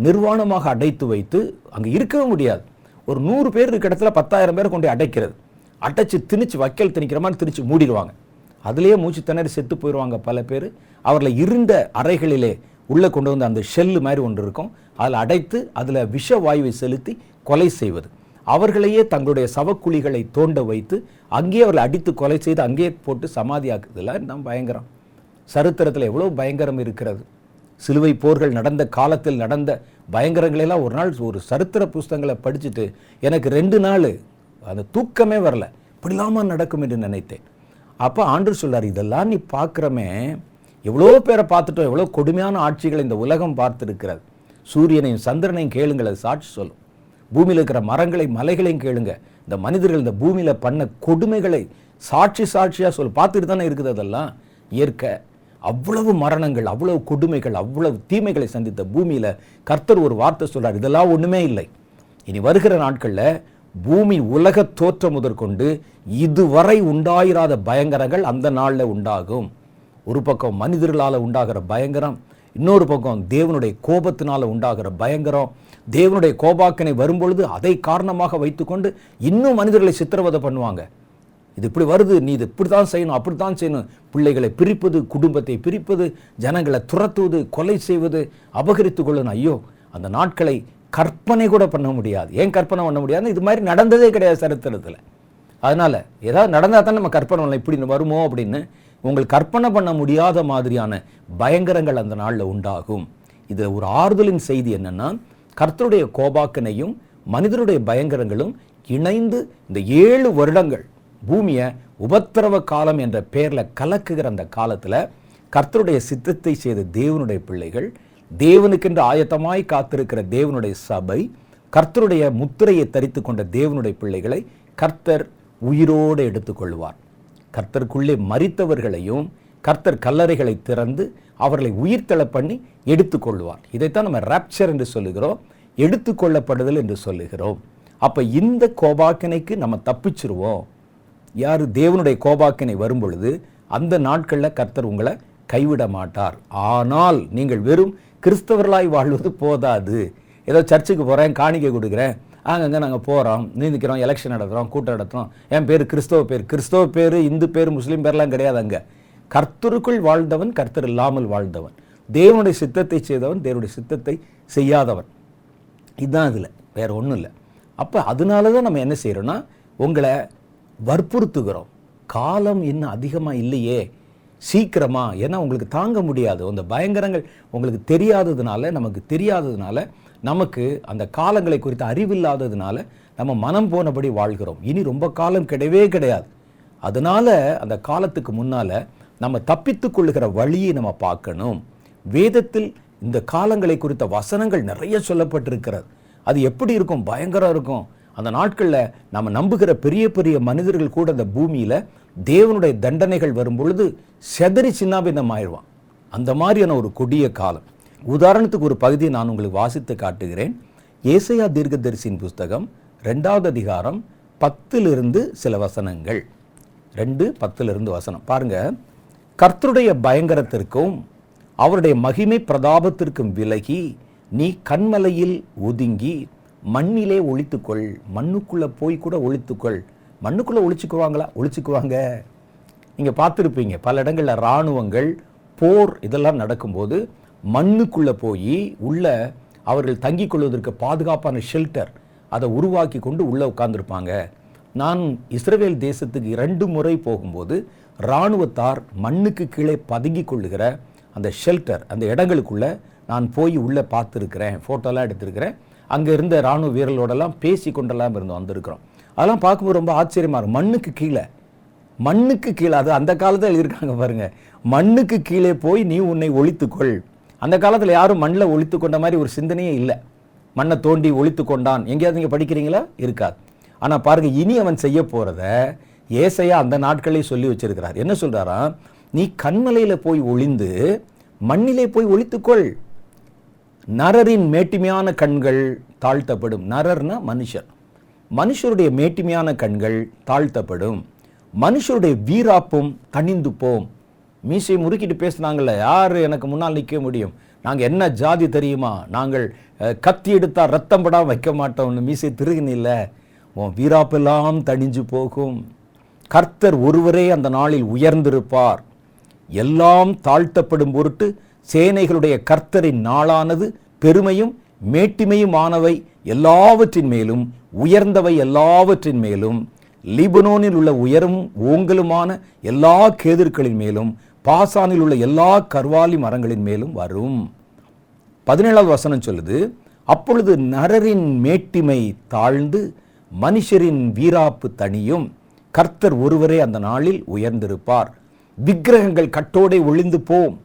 [0.06, 1.40] நிர்வாணமாக அடைத்து வைத்து
[1.76, 2.64] அங்கே இருக்கவே முடியாது.
[3.08, 5.34] ஒரு நூறு பேர் இருக்க இடத்துல பத்தாயிரம் பேர் கொண்டு அடைக்கிறது.
[5.82, 8.12] அடைச்சு திணிச்சு வக்கல் திணிக்கிற மாதிரி திணிச்சு மூடிடுவாங்க.
[8.68, 10.66] அதுலேயே மூச்சு திணறி செத்து போயிடுவாங்க பல பேர்.
[11.04, 12.52] அவரில் இருந்த அறைகளிலே
[12.92, 14.70] உள்ளே கொண்டு வந்து அந்த ஷெல்லு மாதிரி ஒன்று இருக்கும்.
[15.02, 17.12] அதில் அடைத்து அதில் விஷ வாயுவை செலுத்தி
[17.48, 18.08] கொலை செய்வது.
[18.46, 20.96] அவர்களையே தங்களுடைய சவக்குழிகளை தோண்ட வைத்து
[21.38, 24.86] அங்கேயே அவர்களை அடித்து கொலை செய்து அங்கேயே போட்டு சமாதியாக்குதெல்லாம் நம்ம பயங்கரம்.
[25.54, 27.22] சரித்திரத்தில் எவ்வளோ பயங்கரம் இருக்கிறது.
[27.80, 29.70] சிலுவை போர்கள் நடந்த காலத்தில் நடந்த
[30.14, 32.84] பயங்கரங்களெல்லாம் ஒரு நாள் ஒரு சரித்திர புஸ்தகங்களை படிச்சுட்டு
[33.26, 34.10] எனக்கு ரெண்டு நாள்
[34.72, 35.66] அந்த தூக்கமே வரல.
[35.96, 37.44] இப்படிலாமா நடக்கும் என்று நினைத்தேன்.
[38.00, 40.08] அப்போ ஆண்டு சொல்கிறார் இதெல்லாம் நீ பார்க்குறமே.
[40.84, 44.22] எவ்வளோ பேரை பார்த்துட்டோம் எவ்வளோ கொடுமையான ஆட்சிகளை இந்த உலகம் பார்த்துருக்கிறது.
[44.68, 46.78] சூரியனையும் சந்திரனையும் கேளுங்கள் அது சாட்சி சொல்லும்.
[47.32, 49.12] பூமியில் இருக்கிற மரங்களை மலைகளையும் கேளுங்க.
[49.46, 51.62] இந்த மனிதர்கள் இந்த பூமியில் பண்ண கொடுமைகளை
[52.02, 54.30] சாட்சி சாட்சியாக சொல் பார்த்துட்டு தானே இருக்குது அதெல்லாம்.
[54.72, 55.12] இயற்கை.
[55.70, 59.30] அவ்வளவு மரணங்கள் அவ்வளவு கொடுமைகள் அவ்வளவு தீமைகளை சந்தித்த பூமியில்
[59.70, 60.78] கர்த்தர் ஒரு வார்த்தை சொல்றார்.
[60.80, 61.66] இதெல்லாம் ஒன்றுமே இல்லை.
[62.28, 63.28] இனி வருகிற நாட்களில்
[63.74, 65.66] பூமி உலக தோற்றம் முதற்கொண்டு
[66.24, 69.46] இதுவரை உண்டாயிராத பயங்கரங்கள் அந்த நாளில் உண்டாகும்.
[70.06, 72.16] ஒரு பக்கம் மனிதர்களால் உண்டாகிற பயங்கரம்
[72.56, 75.52] இன்னொரு பக்கம் தேவனுடைய கோபத்தினால் உண்டாகிற பயங்கரம்.
[75.96, 78.88] தேவனுடைய கோபாக்கினை வரும்பொழுது அதை காரணமாக வைத்துக்கொண்டு
[79.28, 80.82] இன்னும் மனிதர்களை சித்திரவதை பண்ணுவாங்க.
[81.58, 83.88] இது இப்படி வருது நீ இது இப்படி தான் செய்யணும் அப்படி தான் செய்யணும்.
[84.12, 86.04] பிள்ளைகளை பிரிப்பது குடும்பத்தை பிரிப்பது
[86.44, 88.20] ஜனங்களை துரத்துவது கொலை செய்வது
[88.60, 89.56] அபகரித்து கொள்ளணும் ஐயோ
[89.96, 90.56] அந்த நாட்களை
[90.96, 92.30] கற்பனை கூட பண்ண முடியாது.
[92.40, 94.98] ஏன் கற்பனை பண்ண முடியாது இது மாதிரி நடந்ததே கிடையாது சரித்திரத்தில்.
[95.62, 97.60] அதனால் ஏதாவது நடந்தால் தான் நம்ம கற்பனை பண்ணலாம்.
[97.62, 98.60] இப்படி வருமோ அப்படின்னு
[99.04, 100.98] உங்கள் கற்பனை பண்ண முடியாத மாதிரியான
[101.42, 103.04] பயங்கரங்கள் அந்த நாளில் உண்டாகும்.
[103.50, 105.08] இது ஒரு ஆறுதலின் செய்தி என்னென்னா
[105.56, 106.92] கர்த்தருடைய கோபாக்கனையும்
[107.34, 108.52] மனிதருடைய பயங்கரங்களும்
[108.96, 110.84] இணைந்து இந்த ஏழு வருடங்கள்
[111.22, 111.66] பூமியை
[112.06, 115.00] உபத்திரவ காலம் என்ற பெயரில் கலக்குகிற அந்த காலத்தில்
[115.52, 117.88] கர்த்தருடைய சித்தத்தை செய்த தேவனுடைய பிள்ளைகள்
[118.40, 121.20] தேவனுக்கென்று ஆயத்தமாய் காத்திருக்கிற தேவனுடைய சபை
[121.72, 124.38] கர்த்தருடைய முத்திரையை தரித்து கொண்ட தேவனுடைய பிள்ளைகளை
[124.78, 125.24] கர்த்தர்
[125.62, 126.96] உயிரோடு எடுத்துக்கொள்வார்.
[127.54, 129.26] கர்த்தருக்குள்ளே மறித்தவர்களையும்
[129.60, 131.04] கர்த்தர் கல்லறைகளை திறந்து
[131.44, 132.56] அவர்களை உயிர்த்தள பண்ணி
[132.92, 133.62] எடுத்துக்கொள்வார்.
[133.76, 135.40] இதைத்தான் நம்ம ரேப்சர் என்று சொல்லுகிறோம்
[135.78, 137.58] எடுத்துக்கொள்ளப்படுதல் என்று சொல்லுகிறோம்.
[137.98, 140.62] அப்போ இந்த கோபாக்கினைக்கு நம்ம தப்பிச்சிருவோம்.
[141.34, 143.30] யார் தேவனுடைய கோபாக்கினை வரும் பொழுது
[143.76, 145.12] அந்த நாட்களில் கர்த்தர் உங்களை
[145.52, 146.36] கைவிட மாட்டார்.
[146.50, 150.00] ஆனால் நீங்கள் வெறும் கிறிஸ்தவர்களாய் வாழ்வது போதாது.
[150.48, 152.14] ஏதோ சர்ச்சுக்கு போகிறேன் காணிக்கை கொடுக்குறேன்.
[152.52, 156.44] அங்கங்கே நாங்கள் போகிறோம் நீந்திக்கிறோம் எலெக்ஷன் நடத்துகிறோம் கூட்டம் நடத்துகிறோம் என் பேர் கிறிஸ்தவ பேர்.
[156.52, 158.80] கிறிஸ்தவ பேர் இந்து பேர் முஸ்லீம் பேர்லாம் கிடையாது அங்கே.
[159.34, 161.74] கர்த்தருக்குள் வாழ்ந்தவன் கர்த்தர் இல்லாமல் வாழ்ந்தவன்.
[162.08, 164.14] தேவனுடைய சித்தத்தை செய்தவன் தேவனுடைய சித்தத்தை
[164.56, 165.08] செய்யாதவன்.
[165.98, 166.50] இதுதான் இதில்.
[166.78, 167.30] வேறு ஒன்றும் இல்லை.
[167.78, 169.36] அப்போ அதனால தான் நம்ம என்ன செய்கிறோன்னா
[169.84, 170.12] உங்களை
[170.78, 171.68] வற்புறுத்துகிறோம்.
[172.16, 173.80] காலம் இன்னும் அதிகமாக இல்லையே.
[174.48, 176.42] சீக்கிரமாக ஏன்னா உங்களுக்கு தாங்க முடியாது.
[176.46, 179.86] அந்த பயங்கரங்கள் உங்களுக்கு தெரியாததுனால நமக்கு தெரியாததுனால
[180.28, 182.76] நமக்கு அந்த காலங்களை குறித்த அறிவில்லாததுனால
[183.16, 184.60] நம்ம மனம் போனபடி வாழ்கிறோம்.
[184.62, 186.26] இனி ரொம்ப காலம் கிடையவே கிடையாது.
[186.82, 188.76] அதனால் அந்த காலத்துக்கு முன்னால்
[189.18, 191.58] நம்ம தப்பித்து கொள்ளுகிற வழியை நம்ம பார்க்கணும்.
[192.04, 192.68] வேதத்தில்
[193.02, 195.88] இந்த காலங்களை குறித்த வசனங்கள் நிறைய சொல்லப்பட்டிருக்கிறது.
[196.26, 197.02] அது எப்படி இருக்கும்?
[197.02, 197.84] பயங்கரம் இருக்கும்.
[198.14, 201.78] அந்த நாட்களில் நம்ம நம்புகிற பெரிய பெரிய மனிதர்கள் கூட அந்த பூமியில்
[202.24, 203.98] தேவனுடைய தண்டனைகள் வரும் பொழுது
[204.38, 205.68] செதறி சின்னாபின்னம் ஆயிடுவான்
[206.10, 207.62] அந்த மாதிரியான ஒரு கொடிய காலம்.
[208.08, 210.60] உதாரணத்துக்கு ஒரு பகுதியை நான் உங்களுக்கு வாசித்து காட்டுகிறேன்.
[211.02, 212.70] ஏசையா தீர்க்கதரிசியின் புஸ்தகம்
[213.02, 214.04] ரெண்டாவது அதிகாரம்
[214.40, 216.26] பத்திலிருந்து சில வசனங்கள்.
[216.94, 218.22] ரெண்டு பத்திலிருந்து வசனம்.
[218.24, 218.72] பாருங்க.
[219.38, 221.02] கர்த்தருடைய பயங்கரத்திற்கும்
[221.56, 223.96] அவருடைய மகிமை பிரதாபத்திற்கும் விலகி
[224.30, 226.28] நீ கண்மலையில் ஒதுங்கி
[226.62, 229.84] மண்ணிலே ஒழித்துக்கொள் மண்ணுக்குள்ளே போய் கூட ஒழித்துக்கொள்
[230.24, 231.96] மண்ணுக்குள்ளே ஒழிச்சுக்குவாங்களா ஒழிச்சுக்குவாங்க
[232.98, 235.08] நீங்கள் பார்த்துருப்பீங்க பல இடங்களில் இராணுவங்கள்
[235.58, 236.96] போர் இதெல்லாம் நடக்கும்போது
[237.44, 238.56] மண்ணுக்குள்ளே போய்
[238.88, 239.06] உள்ள
[239.70, 241.90] அவர்கள் தங்கிக் கொள்வதற்கு பாதுகாப்பான ஷெல்டர்
[242.32, 244.12] அதை உருவாக்கி கொண்டு உள்ளே உட்காந்துருப்பாங்க
[244.80, 245.02] நான்
[245.36, 247.56] இஸ்ரேல் தேசத்துக்கு இரண்டு முறை போகும்போது
[248.08, 250.64] இராணுவத்தார் மண்ணுக்கு கீழே பதுங்கிக் கொள்ளுகிற
[251.16, 252.70] அந்த ஷெல்டர் அந்த இடங்களுக்குள்ளே
[253.10, 255.54] நான் போய் உள்ளே பார்த்துருக்கிறேன் ஃபோட்டோலாம் எடுத்திருக்கிறேன்.
[255.90, 258.82] அங்கே இருந்த இராணுவ வீரர்களோடலாம் பேசி கொண்டெல்லாம் இருந்து வந்திருக்கிறோம்.
[259.14, 260.58] அதெல்லாம் பார்க்கும்போது ரொம்ப ஆச்சரியமா இருக்கும்.
[260.58, 261.24] மண்ணுக்கு கீழே.
[261.98, 262.76] மண்ணுக்கு கீழே.
[262.82, 264.32] அது அந்த காலத்தில் எழுதியிருக்காங்க பாருங்கள்
[264.74, 266.94] மண்ணுக்கு கீழே போய் நீ உன்னை ஒழித்துக்கொள்.
[267.42, 269.96] அந்த காலத்தில் யாரும் மண்ணில் ஒழித்து கொண்ட மாதிரி ஒரு சிந்தனையே இல்லை.
[270.54, 271.86] மண்ணை தோண்டி ஒழித்து கொண்டான்.
[271.86, 272.80] எங்கேயாவது நீங்கள் படிக்கிறீங்களா?
[272.96, 273.36] இருக்காது.
[273.78, 275.42] ஆனால் பாருங்கள் இனி அவன் செய்ய போகிறத
[276.10, 277.96] ஏசையா அந்த நாட்களே சொல்லி வச்சிருக்கிறார்.
[278.02, 278.58] என்ன சொல்கிறாரா
[279.10, 280.70] நீ கண்மலையில் போய் ஒளிந்து
[281.40, 282.66] மண்ணிலே போய் ஒழித்துக்கொள்.
[283.88, 285.62] நரரின் மேட்டிமையான கண்கள்
[286.04, 286.64] தாழ்த்தப்படும்.
[286.70, 287.66] நரர்னா மனுஷர்
[288.36, 289.96] மனுஷருடைய மேட்டிமையான கண்கள்
[290.28, 290.98] தாழ்த்தப்படும்.
[291.60, 293.90] மனுஷருடைய வீராப்பும் தணிந்து போம்.
[294.40, 297.32] மீசை முறுக்கிட்டு பேசுனாங்கல்ல யார் எனக்கு முன்னால் நிற்க முடியும்?
[297.62, 298.92] நாங்கள் என்ன ஜாதி தெரியுமா?
[299.16, 299.44] நாங்கள்
[300.00, 302.88] கத்தி எடுத்தால் ரத்தம் படாமல் வைக்க மாட்டோம்னு மீசை திருகினில்ல.
[303.54, 305.56] உன் வீராப்பெல்லாம் தணிஞ்சு போகும்.
[306.28, 308.80] கர்த்தர் ஒருவரே அந்த நாளில் உயர்ந்திருப்பார்.
[309.48, 311.26] எல்லாம் தாழ்த்தப்படும் பொருட்டு
[311.72, 313.68] சேனைகளுடைய கர்த்தரின் நாளானது
[313.98, 314.54] பெருமையும்
[314.92, 315.94] மேட்டிமையுமானவை.
[316.24, 319.68] எல்லாவற்றின் மேலும் உயர்ந்தவை எல்லாவற்றின் மேலும்
[320.04, 327.52] லிபனோனில் உள்ள உயரும் ஓங்கலுமான எல்லா கேதிர்களின் மேலும் பாசானில் உள்ள எல்லா கர்வாலி மரங்களின் மேலும் வரும்.
[328.46, 329.70] பதினேழாவது வசனம் சொல்லுது
[330.04, 332.94] அப்பொழுது நரரின் மேட்டிமை தாழ்ந்து
[333.40, 335.32] மனுஷரின் வீராப்பு தனியும்
[335.70, 338.10] கர்த்தர் ஒருவரே அந்த நாளில் உயர்ந்திருப்பார்.
[338.64, 340.60] விக்கிரகங்கள் கட்டோடே ஒளிந்து போம்.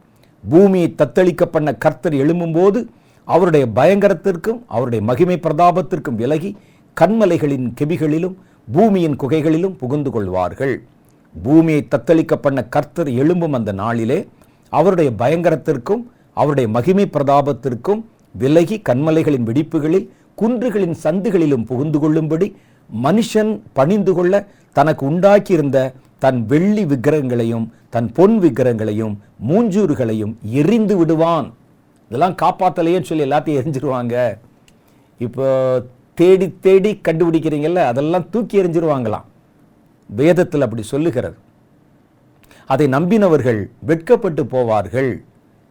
[0.48, 2.86] பூமியை தத்தளிக்க பண்ண கர்த்தர் எழும்பும்போது
[3.32, 6.50] அவருடைய பயங்கரத்திற்கும் அவருடைய மகிமை பிரதாபத்திற்கும் விலகி
[6.96, 8.36] கண்மலைகளின் கெபிகளிலும்
[8.68, 10.74] பூமியின் குகைகளிலும் புகுந்து கொள்வார்கள்.
[11.34, 14.18] பூமியை தத்தளிக்க பண்ண கர்த்தர் எழும்பும் அந்த நாளிலே
[14.72, 18.00] அவருடைய பயங்கரத்திற்கும் அவருடைய மகிமை பிரதாபத்திற்கும்
[18.34, 20.08] விலகி கண்மலைகளின் வெடிப்புகளில்
[20.40, 22.48] குன்றுகளின் சந்துகளிலும் புகுந்து கொள்ளும்படி
[22.90, 24.34] மனுஷன் பணிந்து கொள்ள
[24.76, 25.78] தனக்கு உண்டாக்கியிருந்த
[26.18, 29.14] தன் வெள்ளி விக்கிரகங்களையும் தன் பொன் விக்கிரகங்களையும்
[29.48, 31.48] மூஞ்சூறுகளையும் எரிந்து விடுவான்.
[32.08, 34.16] இதெல்லாம் காப்பாற்றலையேன்னு சொல்லி எல்லாத்தையும் எரிஞ்சிருவாங்க.
[35.26, 35.46] இப்போ
[36.14, 39.26] தேடி தேடி கண்டுபிடிக்கிறீங்கல்ல அதெல்லாம் தூக்கி எறிஞ்சிருவாங்களாம்.
[40.10, 41.36] வேதத்தில் அப்படி சொல்லுகிறது.
[42.66, 45.10] அதை நம்பினவர்கள் வெட்கப்பட்டு போவார்கள்.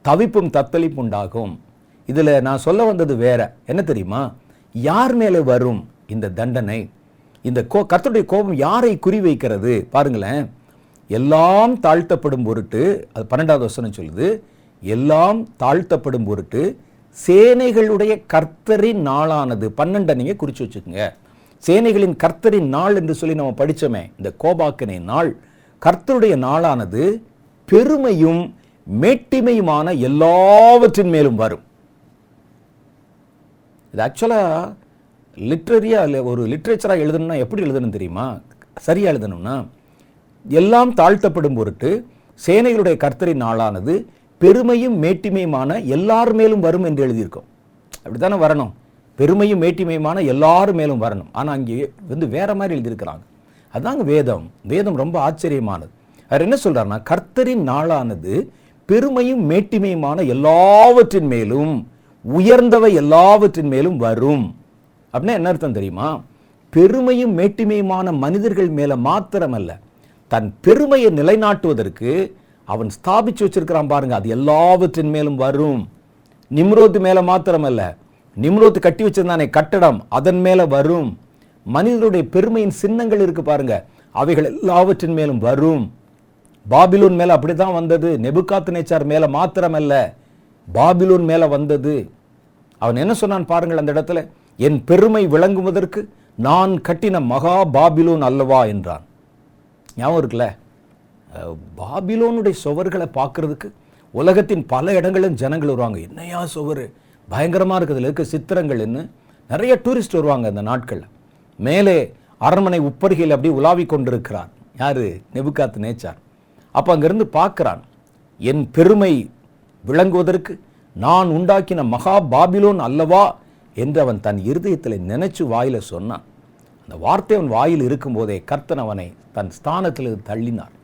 [0.06, 1.54] தவிப்பும் தத்தளிப்பு உண்டாகும்.
[2.06, 3.42] இதில் நான் சொல்ல வந்தது வேற.
[3.66, 4.22] என்ன தெரியுமா?
[4.74, 6.90] யார் மேலே வரும் இந்த தண்டனை?
[7.42, 10.46] இந்த கோ கர்த்தருடைய கோபம் யாரை குறிவைக்கிறது பாருங்களேன்.
[11.08, 12.82] எல்லாம் தாழ்த்தப்படும் பொருட்டு
[13.14, 14.28] அது பன்னெண்டாவது வசனம் சொல்லுது
[14.82, 16.62] எல்லாம் தாழ்த்தப்படும் பொருட்டு
[17.18, 19.66] சேனைகளுடைய கர்த்தரின் நாளானது.
[19.80, 21.06] பன்னெண்டை நீங்கள் குறித்து வச்சுக்கோங்க.
[21.64, 25.30] சேனைகளின் கர்த்தரின் நாள் என்று சொல்லி நம்ம படித்தோமே இந்த கோபாக்கனை நாள்.
[25.86, 27.04] கர்த்தருடைய நாளானது
[27.70, 28.42] பெருமையும்
[28.88, 31.64] மேட்டிமையுமான எல்லாவற்றின் மேலும் வரும்.
[33.94, 34.74] இது ஆக்சுவலாக
[35.38, 38.28] லிட்ரரியாக இல்லை ஒரு லிட்ரேச்சராக எழுதணும்னா எப்படி எழுதணும் தெரியுமா?
[38.88, 39.56] சரியாக எழுதணும்னா
[40.46, 41.90] எல்லாம் தாழ்த்தப்படும் பொருட்டு
[42.40, 43.94] சேனைகளுடைய கர்த்தரின் நாளானது
[44.38, 47.48] பெருமையும் மேட்டிமையுமான எல்லார் மேலும் வரும் என்று எழுதியிருக்கோம்.
[47.98, 48.72] அப்படித்தானே வரணும்?
[49.16, 51.30] பெருமையும் மேட்டிமையுமான எல்லார் மேலும் வரணும்.
[51.32, 53.24] ஆனால் அங்கே வந்து வேற மாதிரி எழுதியிருக்கிறாங்க.
[53.74, 54.52] அதாங்க வேதம்.
[54.64, 55.90] வேதம் ரொம்ப ஆச்சரியமானது.
[56.30, 58.48] அவர் என்ன சொல்கிறாருன்னா கர்த்தரின் நாளானது
[58.86, 61.88] பெருமையும் மேட்டிமையுமான எல்லாவற்றின் மேலும்
[62.22, 64.56] உயர்ந்தவை எல்லாவற்றின் மேலும் வரும்.
[65.14, 66.22] அப்படின்னா என்ன அர்த்தம் தெரியுமா?
[66.70, 69.80] பெருமையும் மேட்டிமையுமான மனிதர்கள் மேலே மாத்திரமல்ல
[70.28, 72.32] தன் பெருமையை நிலைநாட்டுவதற்கு
[72.74, 74.16] அவன் ஸ்தாபிச்சு வச்சிருக்கிறான் பாருங்க.
[74.16, 75.82] அது எல்லாவற்றின் மேலும் வரும்.
[76.58, 77.82] நிம்ரோத்து மேலே மாத்திரமல்ல.
[78.42, 81.10] நிம்ரோத்து கட்டி வச்சிருந்தானே கட்டடம் அதன் மேலே வரும்.
[81.76, 83.86] மனிதனுடைய பெருமையின் சின்னங்கள் இருக்கு பாருங்க.
[84.12, 85.94] அவைகள் எல்லாவற்றின் மேலும் வரும்.
[86.70, 88.20] பாபிலூன் மேலே அப்படி தான் வந்தது.
[88.22, 90.14] நெபுகாத்து நேச்சார் மேலே மாத்திரமல்ல.
[90.74, 92.10] பாபிலூன் மேலே வந்தது.
[92.78, 94.20] அவன் என்ன சொன்னான் பாருங்கள் அந்த இடத்துல?
[94.58, 96.02] என் பெருமை விளங்குவதற்கு
[96.36, 99.04] நான் கட்டின மகா பாபிலூன் அல்லவா என்றான்.
[99.98, 100.48] ஞாபகம் இருக்குல்ல?
[101.78, 103.72] பாபிலோனுடைய சுவர்களை பார்க்கறதுக்கு
[104.12, 106.00] உலகத்தின் பல இடங்களிலும் ஜனங்கள் வருவாங்க.
[106.00, 106.92] என்னையா சுவர்?
[107.30, 107.98] பயங்கரமாக இருக்குது.
[107.98, 109.10] இருக்க சித்திரங்கள்னு
[109.50, 111.08] நிறைய டூரிஸ்ட் வருவாங்க அந்த நாட்களில்.
[111.58, 114.50] மேலே அரண்மனை உப்பருகையில் அப்படி உலாவி கொண்டிருக்கிறார்.
[114.78, 115.22] யாரு?
[115.34, 116.18] நெபுகாத்து நேச்சார்.
[116.72, 117.82] அப்போ அங்கேருந்து பார்க்குறான்
[118.38, 119.30] என் பெருமை
[119.86, 120.60] விளங்குவதற்கு
[120.96, 123.36] நான் உண்டாக்கின மகா பாபிலோன் அல்லவா?
[123.76, 126.24] என்று அவன் தன் இருதயத்தில் நினைச்சு வாயில சொன்னான்.
[126.84, 130.76] அந்த வார்த்தை அவன் வாயில் இருக்கும்போதே கர்த்தன் அவனை தன் ஸ்தானத்தில் தள்ளினார்.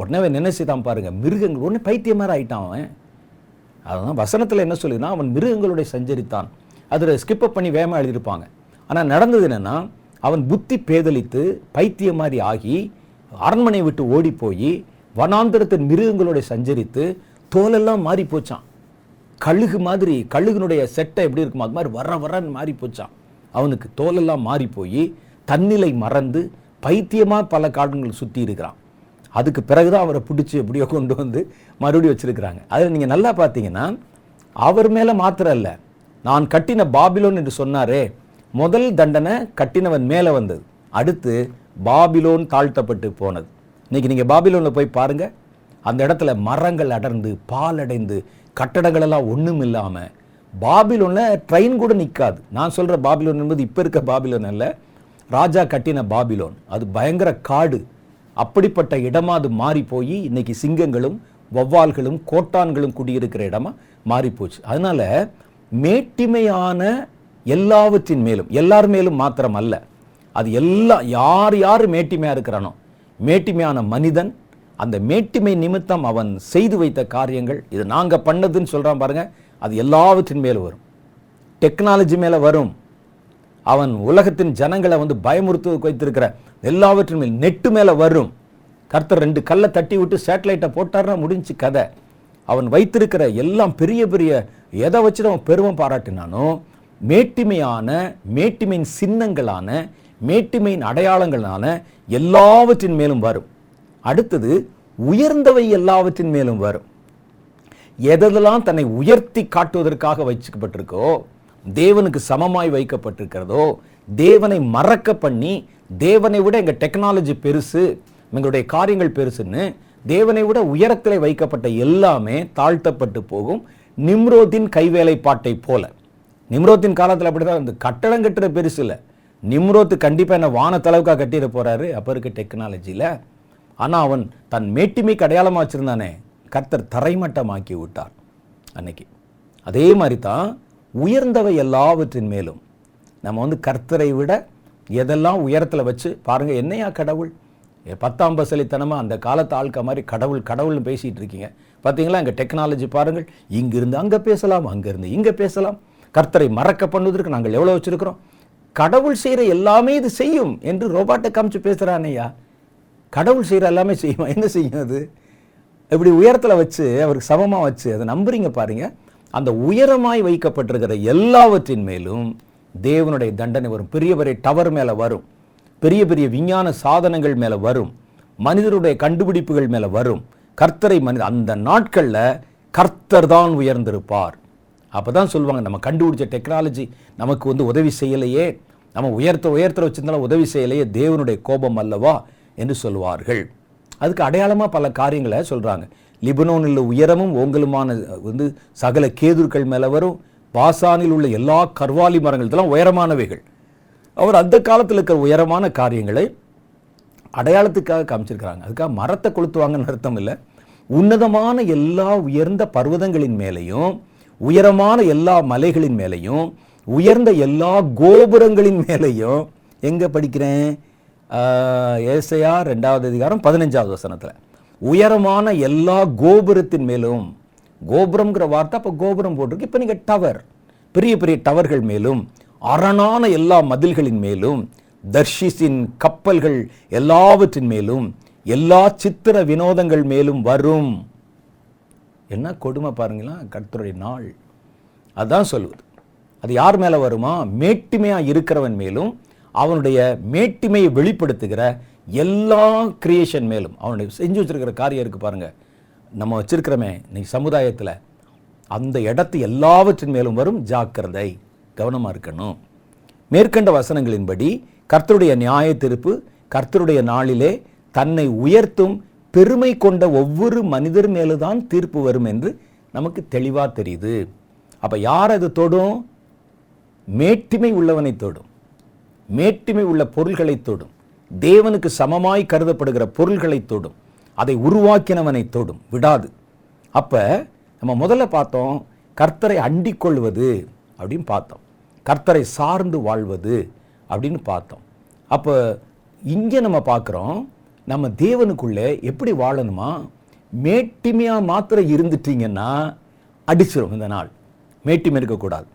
[0.00, 2.88] உடனே அவன் என்ன பாருங்க மிருகங்கள் உடனே பைத்தியம் மாதிரி ஆயிட்டான் அவன்.
[3.90, 6.48] அதுதான் வசனத்தில் என்ன சொல்லுதுன்னா அவன் மிருகங்களுடைய சஞ்சரித்தான்.
[6.94, 8.44] அதில் ஸ்கிப்பப் பண்ணி வேகமாக எழுதியிருப்பாங்க.
[8.90, 9.76] ஆனால் நடந்தது என்னென்னா
[10.26, 11.42] அவன் புத்தி பேதலித்து
[11.76, 12.76] பைத்தியம் மாதிரி ஆகி
[13.32, 14.72] அரண்மனை விட்டு ஓடி போய்
[15.20, 17.04] வனாந்திரத்தின் மிருகங்களோட சஞ்சரித்து
[17.52, 18.66] தோலெல்லாம் மாறி போச்சான்
[19.40, 23.12] கழுகு மாதிரி கழுகுனுடைய செட்டை எப்படி இருக்குமோ அது மாதிரி வர வரன்னு மாறி போச்சான்
[23.58, 25.02] அவனுக்கு தோலெல்லாம் மாறி போய்
[25.50, 26.42] தன்னிலை மறந்து
[26.86, 28.78] பைத்தியமாக பல காடுகள் சுற்றி இருக்கிறான்.
[29.38, 31.40] அதுக்கு பிறகு தான் அவரை பிடிச்சி எப்படியோ கொண்டு வந்து
[31.82, 32.60] மறுபடியும் வச்சுருக்கிறாங்க.
[32.72, 33.84] அதில் நீங்கள் நல்லா பார்த்தீங்கன்னா
[34.56, 35.72] அவர் மேலே மாத்திரம் இல்லை.
[36.28, 38.02] நான் கட்டின பாபிலோன் என்று சொன்னாரே.
[38.60, 40.62] முதல் தண்டனை கட்டினவன் மேலே வந்தது.
[41.00, 41.34] அடுத்து
[41.88, 43.46] பாபிலோன் தாழ்த்தப்பட்டு போனது.
[43.88, 45.24] இன்னைக்கு நீங்கள் பாபிலோனில் போய் பாருங்க.
[45.88, 48.16] அந்த இடத்துல மரங்கள் அடர்ந்து பால் அடைந்து
[48.60, 50.10] கட்டடங்களெல்லாம் ஒன்றும் இல்லாமல்
[50.54, 54.64] பாபிலோனில் ட்ரெயின் கூட நிற்காது நான் சொல்கிற பாபிலோன் என்பது இப்போ இருக்க பாபிலோன் அல்ல.
[55.36, 56.56] ராஜா கட்டின பாபிலோன்.
[56.74, 57.78] அது பயங்கர காடு.
[58.36, 61.16] அப்படிப்பட்ட இடமா அது மாறி போய் இன்னைக்கு சிங்கங்களும்
[61.52, 63.70] வௌவால்களும் கோட்டான்களும் குடியிருக்கிற இடமா
[64.06, 65.30] மாறி போச்சு அதனால
[65.72, 67.08] மேட்டிமையான
[67.46, 69.82] எல்லாவற்றின் மேலும் எல்லார் மேலும் மாத்திரம் அல்ல
[70.36, 72.70] அது எல்லாம் யார் யார் மேட்டிமையாக இருக்கிறானோ
[73.20, 74.30] மேட்டிமையான மனிதன்
[74.78, 79.30] அந்த மேட்டிமை நிமித்தம் அவன் செய்து வைத்த காரியங்கள் இது நாங்கள் பண்ணதுன்னு சொல்கிறான் பாருங்கள்
[79.62, 80.80] அது எல்லாவற்றின் மேலும் வரும்.
[81.62, 82.70] டெக்னாலஜி மேலே வரும்.
[83.70, 86.26] அவன் உலகத்தின் ஜனங்களை வந்து பயமுறுத்து வைத்திருக்கிற
[86.70, 88.30] எல்லாவற்றின் மேல் நெட்டு மேலே வரும்.
[88.90, 91.84] கர்த்தர் ரெண்டு கல்லை தட்டி விட்டு சேட்டலைட்டை போட்டார்னா முடிஞ்சு கதை.
[92.48, 94.30] அவன் வைத்திருக்கிற எல்லாம் பெரிய பெரிய
[94.86, 96.46] எதை வச்சு அவன் பெருமை பாராட்டினானோ
[97.00, 97.88] மேட்டிமையான
[98.36, 99.68] மேட்டிமையின் சின்னங்களான
[100.28, 101.64] மேட்டிமையின் அடையாளங்களான
[102.18, 103.48] எல்லாவற்றின் மேலும் வரும்.
[104.04, 104.52] அடுத்தது
[105.10, 106.86] உயர்ந்தவை எல்லாவற்றின் மேலும் வரும்.
[108.12, 111.06] எதெல்லாம் தன்னை உயர்த்தி காட்டுவதற்காக வச்சுக்கப்பட்டிருக்கோ
[111.64, 113.64] தேவனுக்கு சமமாய் வைக்கப்பட்டிருக்கிறதோ
[114.08, 115.52] தேவனை மறக்க பண்ணி
[116.04, 117.82] தேவனை விட எங்கள் டெக்னாலஜி பெருசு
[118.32, 119.62] எங்களுடைய காரியங்கள் பெருசுன்னு
[120.12, 123.60] தேவனை விட உயரத்தில் வைக்கப்பட்ட எல்லாமே தாழ்த்தப்பட்டு போகும்.
[123.98, 125.82] நிம்ரோதின் கைவேலைப்பாட்டை போல.
[126.50, 128.96] நிம்ரோத்தின் காலத்தில் அப்படிதான் இந்த கட்டடம் கட்டுற பெருசு இல்லை.
[129.42, 133.08] நிம்ரோத்து கண்டிப்பாக என்ன வானத்தளவுக்காக கட்டிட போகிறாரு அப்போ இருக்க டெக்னாலஜியில்
[133.78, 136.10] ஆனால் அவன் தன் மேட்டிமைக்கு அடையாளமாக வச்சிருந்தானே.
[136.54, 138.12] கர்த்தர் தரைமட்டமாக்கி விட்டார்.
[138.78, 139.04] அன்னைக்கு.
[139.66, 140.46] அதே மாதிரி தான்
[140.94, 142.60] உயர்ந்தவை எல்லாவற்றின் மேலும்.
[143.24, 144.32] நம்ம வந்து கர்த்தரை விட
[144.90, 147.30] எதெல்லாம் உயரத்தில் வச்சு பாருங்கள் என்னையா கடவுள்?
[148.02, 151.48] பத்தாம் பசலித்தனமாக அந்த காலத்து ஆட்க மாதிரி கடவுள் கடவுள்னு பேசிகிட்டு இருக்கீங்க.
[151.84, 153.26] பார்த்தீங்களா இங்கே டெக்னாலஜி பாருங்கள்.
[153.58, 155.78] இங்கிருந்து அங்கே பேசலாம் அங்கேருந்து இங்கே பேசலாம்.
[156.16, 158.18] கர்த்தரை மறக்க பண்ணுவதற்கு நாங்கள் எவ்வளோ வச்சுருக்கிறோம்?
[158.76, 162.26] கடவுள் செய்கிற எல்லாமே இது செய்யும் என்று ரோபாட்டை காமிச்சு பேசுகிறானையா
[163.16, 164.26] கடவுள் செய்கிற எல்லாமே செய்யுமா?
[164.34, 165.00] என்ன செய்யும் அது?
[165.92, 168.92] இப்படி உயரத்தில் வச்சு அவருக்கு சமமாக வச்சு அதை நம்புறீங்க பாருங்கள்
[169.38, 172.26] அந்த உயரமாய் வைக்கப்பட்டிருக்கிற எல்லாவற்றின் மேலும்
[172.82, 173.88] தேவனுடைய தண்டனை வரும்.
[173.94, 175.24] பெரிய பெரிய டவர் மேலே வரும்.
[175.82, 177.90] பெரிய பெரிய விஞ்ஞான சாதனங்கள் மேலே வரும்.
[178.38, 180.22] மனிதருடைய கண்டுபிடிப்புகள் மேலே வரும்.
[180.60, 182.38] கர்த்தரை மனித அந்த நாட்களில்
[182.70, 184.34] கர்த்தர் தான் உயர்ந்திருப்பார்.
[184.88, 186.84] அப்போ தான் சொல்லுவாங்க நம்ம கண்டுபிடிச்ச டெக்னாலஜி
[187.16, 188.46] நமக்கு வந்து உதவி செய்யலையே.
[188.94, 190.84] நம்ம உயர்த்த உயர்த்த வச்சிருந்தாலும் உதவி செய்யலையே.
[191.00, 192.14] தேவனுடைய கோபம் அல்லவா?
[192.54, 193.42] என்று சொல்வார்கள்
[193.98, 195.84] அதுக்கு அடையாளமாக பல காரியங்களை சொல்கிறாங்க
[196.26, 197.88] லிபனோனில் உயரமும் ஓங்கலுமான
[198.28, 198.44] வந்து
[198.82, 200.16] சகல கேதுர்கள் மேலே வரும்.
[200.54, 203.42] பாசானில் உள்ள எல்லா கர்வாலி மரங்கள் இதெல்லாம் உயரமானவைகள்.
[204.16, 206.24] அவர் அந்த காலத்தில் இருக்கிற உயரமான காரியங்களை
[207.40, 208.62] அடையாளத்துக்காக காமிச்சிருக்கிறாங்க.
[208.66, 210.34] அதுக்காக மரத்தை கொளுத்துவாங்கன்னு அர்த்தம் இல்லை.
[210.90, 213.92] உன்னதமான எல்லா உயர்ந்த பர்வதங்களின் மேலேயும்
[214.40, 216.46] உயரமான எல்லா மலைகளின் மேலேயும்
[216.96, 219.42] உயர்ந்த எல்லா கோபுரங்களின் மேலேயும்
[219.90, 220.70] எங்கே படிக்கிறேன்?
[222.14, 224.34] ஏசையா ரெண்டாவது அதிகாரம் பதினஞ்சாவது வசனத்தில்.
[224.90, 227.24] உயரமான எல்லா கோபுரத்தின் மேலும்
[227.80, 229.68] கோபுரம்ங்கிற வார்த்தை அப்போ கோபுரம் போட்டிருக்கு.
[229.68, 230.40] இப்போ நீங்கள் டவர்
[230.96, 232.20] பெரிய பெரிய டவர்கள் மேலும்
[232.72, 234.60] அரணான எல்லா மதில்களின் மேலும்
[235.04, 236.58] தர்ஷிஸின் கப்பல்கள்
[236.98, 238.06] எல்லாவற்றின் மேலும்
[238.46, 240.92] எல்லா சித்திர வினோதங்கள் மேலும் வரும்.
[242.34, 244.28] என்ன கொடுமை பாருங்களா கர்த்தருடைய நாள்.
[245.16, 245.82] அதான் சொல்லுவது.
[246.44, 247.32] அது யார் மேலே வருமா?
[247.62, 249.10] மேட்டுமையாக இருக்கிறவன் மேலும்
[249.62, 249.98] அவனுடைய
[250.34, 251.62] மேட்டிமையை வெளிப்படுத்துகிற
[252.06, 255.52] எல்லா கிரியேஷன் மேலும் அவனுடைய செஞ்சு வச்சிருக்கிற காரியம் இருக்குது பாருங்கள்
[256.12, 257.92] நம்ம வச்சிருக்கிறோமே இன்னைக்கு சமுதாயத்தில்
[258.68, 261.38] அந்த இடத்து எல்லாவற்றின் மேலும் வரும் ஜாக்கிரதை
[261.74, 262.56] கவனமாக இருக்கணும்.
[263.28, 264.48] மேற்கண்ட வசனங்களின்படி
[264.92, 266.18] கர்த்தருடைய நியாய திருப்பு
[266.54, 272.60] கர்த்தருடைய நாளிலே தன்னை உயர்த்தும் பெருமை கொண்ட ஒவ்வொரு மனிதர் மேலுதான் தீர்ப்பு வரும் என்று
[272.92, 274.28] நமக்கு தெளிவாக தெரியுது.
[274.80, 276.10] அப்போ யார் அது தொடும்?
[277.18, 278.48] மேட்டிமை உள்ளவனை தொடும்.
[279.36, 280.91] மேட்டிமை உள்ள பொருள்களை தொடும்.
[281.40, 283.94] தேவனுக்கு சமமாய் கருதப்படுகிற பொருள்களை தொடும்.
[284.34, 285.80] அதை உருவாக்கினவனை தொடும்.
[285.90, 286.30] விடாது.
[286.90, 287.46] அப்போ
[287.80, 288.86] நம்ம முதல்ல பார்த்தோம்
[289.20, 290.68] கர்த்தரை அண்டிக் கொள்வது
[290.98, 291.60] அப்படின்னு பார்த்தோம்.
[292.06, 293.70] கர்த்தரை சார்ந்து வாழ்வது
[294.10, 294.80] அப்படின்னு பார்த்தோம்.
[295.28, 295.78] அப்போ
[296.24, 297.46] இங்கே நம்ம பார்க்குறோம்
[297.84, 300.08] நம்ம தேவனுக்குள்ளே எப்படி வாழணுமா?
[300.62, 302.96] மேட்டிமையாக மாத்திரம் இருந்துட்டீங்கன்னா
[303.46, 304.30] அடிச்சிடும் இந்த நாள்.
[304.84, 305.66] மேட்டிமை இருக்கக்கூடாது.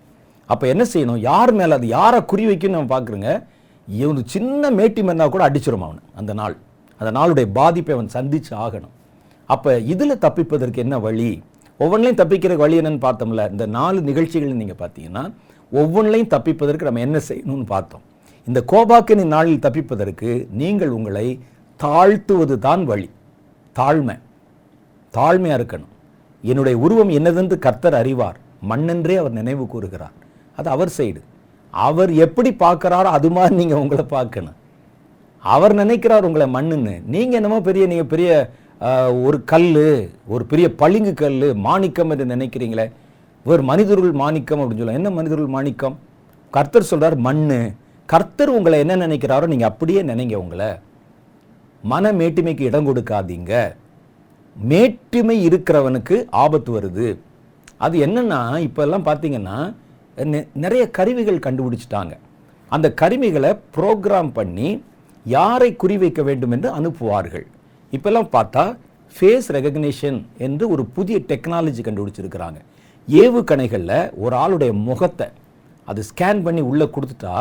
[0.46, 1.18] அப்போ என்ன செய்யணும்?
[1.18, 3.44] யார் மேலே அது யாரை குறி வைக்கணும்னு நம்ம பார்க்குறோங்க?
[3.92, 6.56] இவனு சின்ன மேட்டி இருந்தால் கூட அடிச்சிடும் அவன் அந்த நாள்.
[6.98, 8.96] அந்த நாளுடைய பாதிப்பை அவன் சந்திச்சு ஆகணும்.
[9.46, 11.44] அப்போ இதில் தப்பிப்பதற்கு என்ன வழி?
[11.78, 15.34] ஒவ்வொன்றையும் தப்பிக்கிற வழி என்னன்னு பார்த்தோம்ல இந்த நாலு நிகழ்ச்சிகள் நீங்கள் பார்த்தீங்கன்னா
[15.72, 18.02] ஒவ்வொன்றையும் தப்பிப்பதற்கு நம்ம என்ன செய்யணும்னு பார்த்தோம்.
[18.48, 21.40] இந்த கோபாக்கினி நாளில் தப்பிப்பதற்கு நீங்கள் உங்களை
[21.84, 23.10] தாழ்த்துவது தான் வழி.
[23.76, 24.20] தாழ்மை.
[25.14, 25.94] தாழ்மையாக இருக்கணும்.
[26.42, 28.38] என்னுடைய உருவம் என்னதென்று கர்த்தர் அறிவார்.
[28.70, 30.12] மண்ணென்றே அவர் நினைவு கூறுகிறார்.
[30.56, 31.22] அது அவர் சைடு.
[31.86, 34.58] அவர் எப்படி பார்க்குறாரோ அது மாதிரி நீங்கள் உங்களை பார்க்கணும்.
[35.44, 36.96] அவர் நினைக்கிறார் உங்களை மண்ணுன்னு.
[37.14, 38.30] நீங்கள் என்னமோ பெரிய நீங்கள் பெரிய
[39.28, 39.70] ஒரு கல்
[40.34, 41.38] ஒரு பெரிய பளிங்கு கல்
[41.68, 42.86] மாணிக்கம் என்று நினைக்கிறீங்களே.
[43.52, 45.02] ஒரு மனிதர்கள் மாணிக்கம் அப்படின்னு சொல்லுவாங்க.
[45.02, 45.96] என்ன மனிதர்கள் மாணிக்கம்?
[46.56, 47.60] கர்த்தர் சொல்கிறார் மண்ணு.
[48.14, 50.70] கர்த்தர் உங்களை என்ன நினைக்கிறாரோ நீங்கள் அப்படியே நினைங்க உங்களை.
[51.92, 53.54] மன மேட்டுமைக்கு இடம் கொடுக்காதீங்க.
[54.56, 57.08] மேட்டுமை இருக்கிறவனுக்கு ஆபத்து வருது.
[57.86, 59.58] அது என்னன்னா இப்போ எல்லாம் பார்த்தீங்கன்னா
[60.64, 62.14] நிறைய கருவிகள் கண்டுபிடிச்சிட்டாங்க.
[62.70, 64.70] அந்த கருவிகளை ப்ரோக்ராம் பண்ணி
[65.26, 67.46] யாரை குறிவைக்க வேண்டும் என்று அனுப்புவார்கள்.
[67.94, 68.64] இப்பெல்லாம் பார்த்தா
[69.16, 72.58] ஃபேஸ் ரெகக்னிஷன் என்று ஒரு புதிய டெக்னாலஜி கண்டுபிடிச்சிருக்கிறாங்க.
[73.08, 75.28] ஏவுகணைகளில் ஒரு ஆளுடைய முகத்தை
[75.86, 77.36] அது ஸ்கேன் பண்ணி உள்ளே கொடுத்துட்டா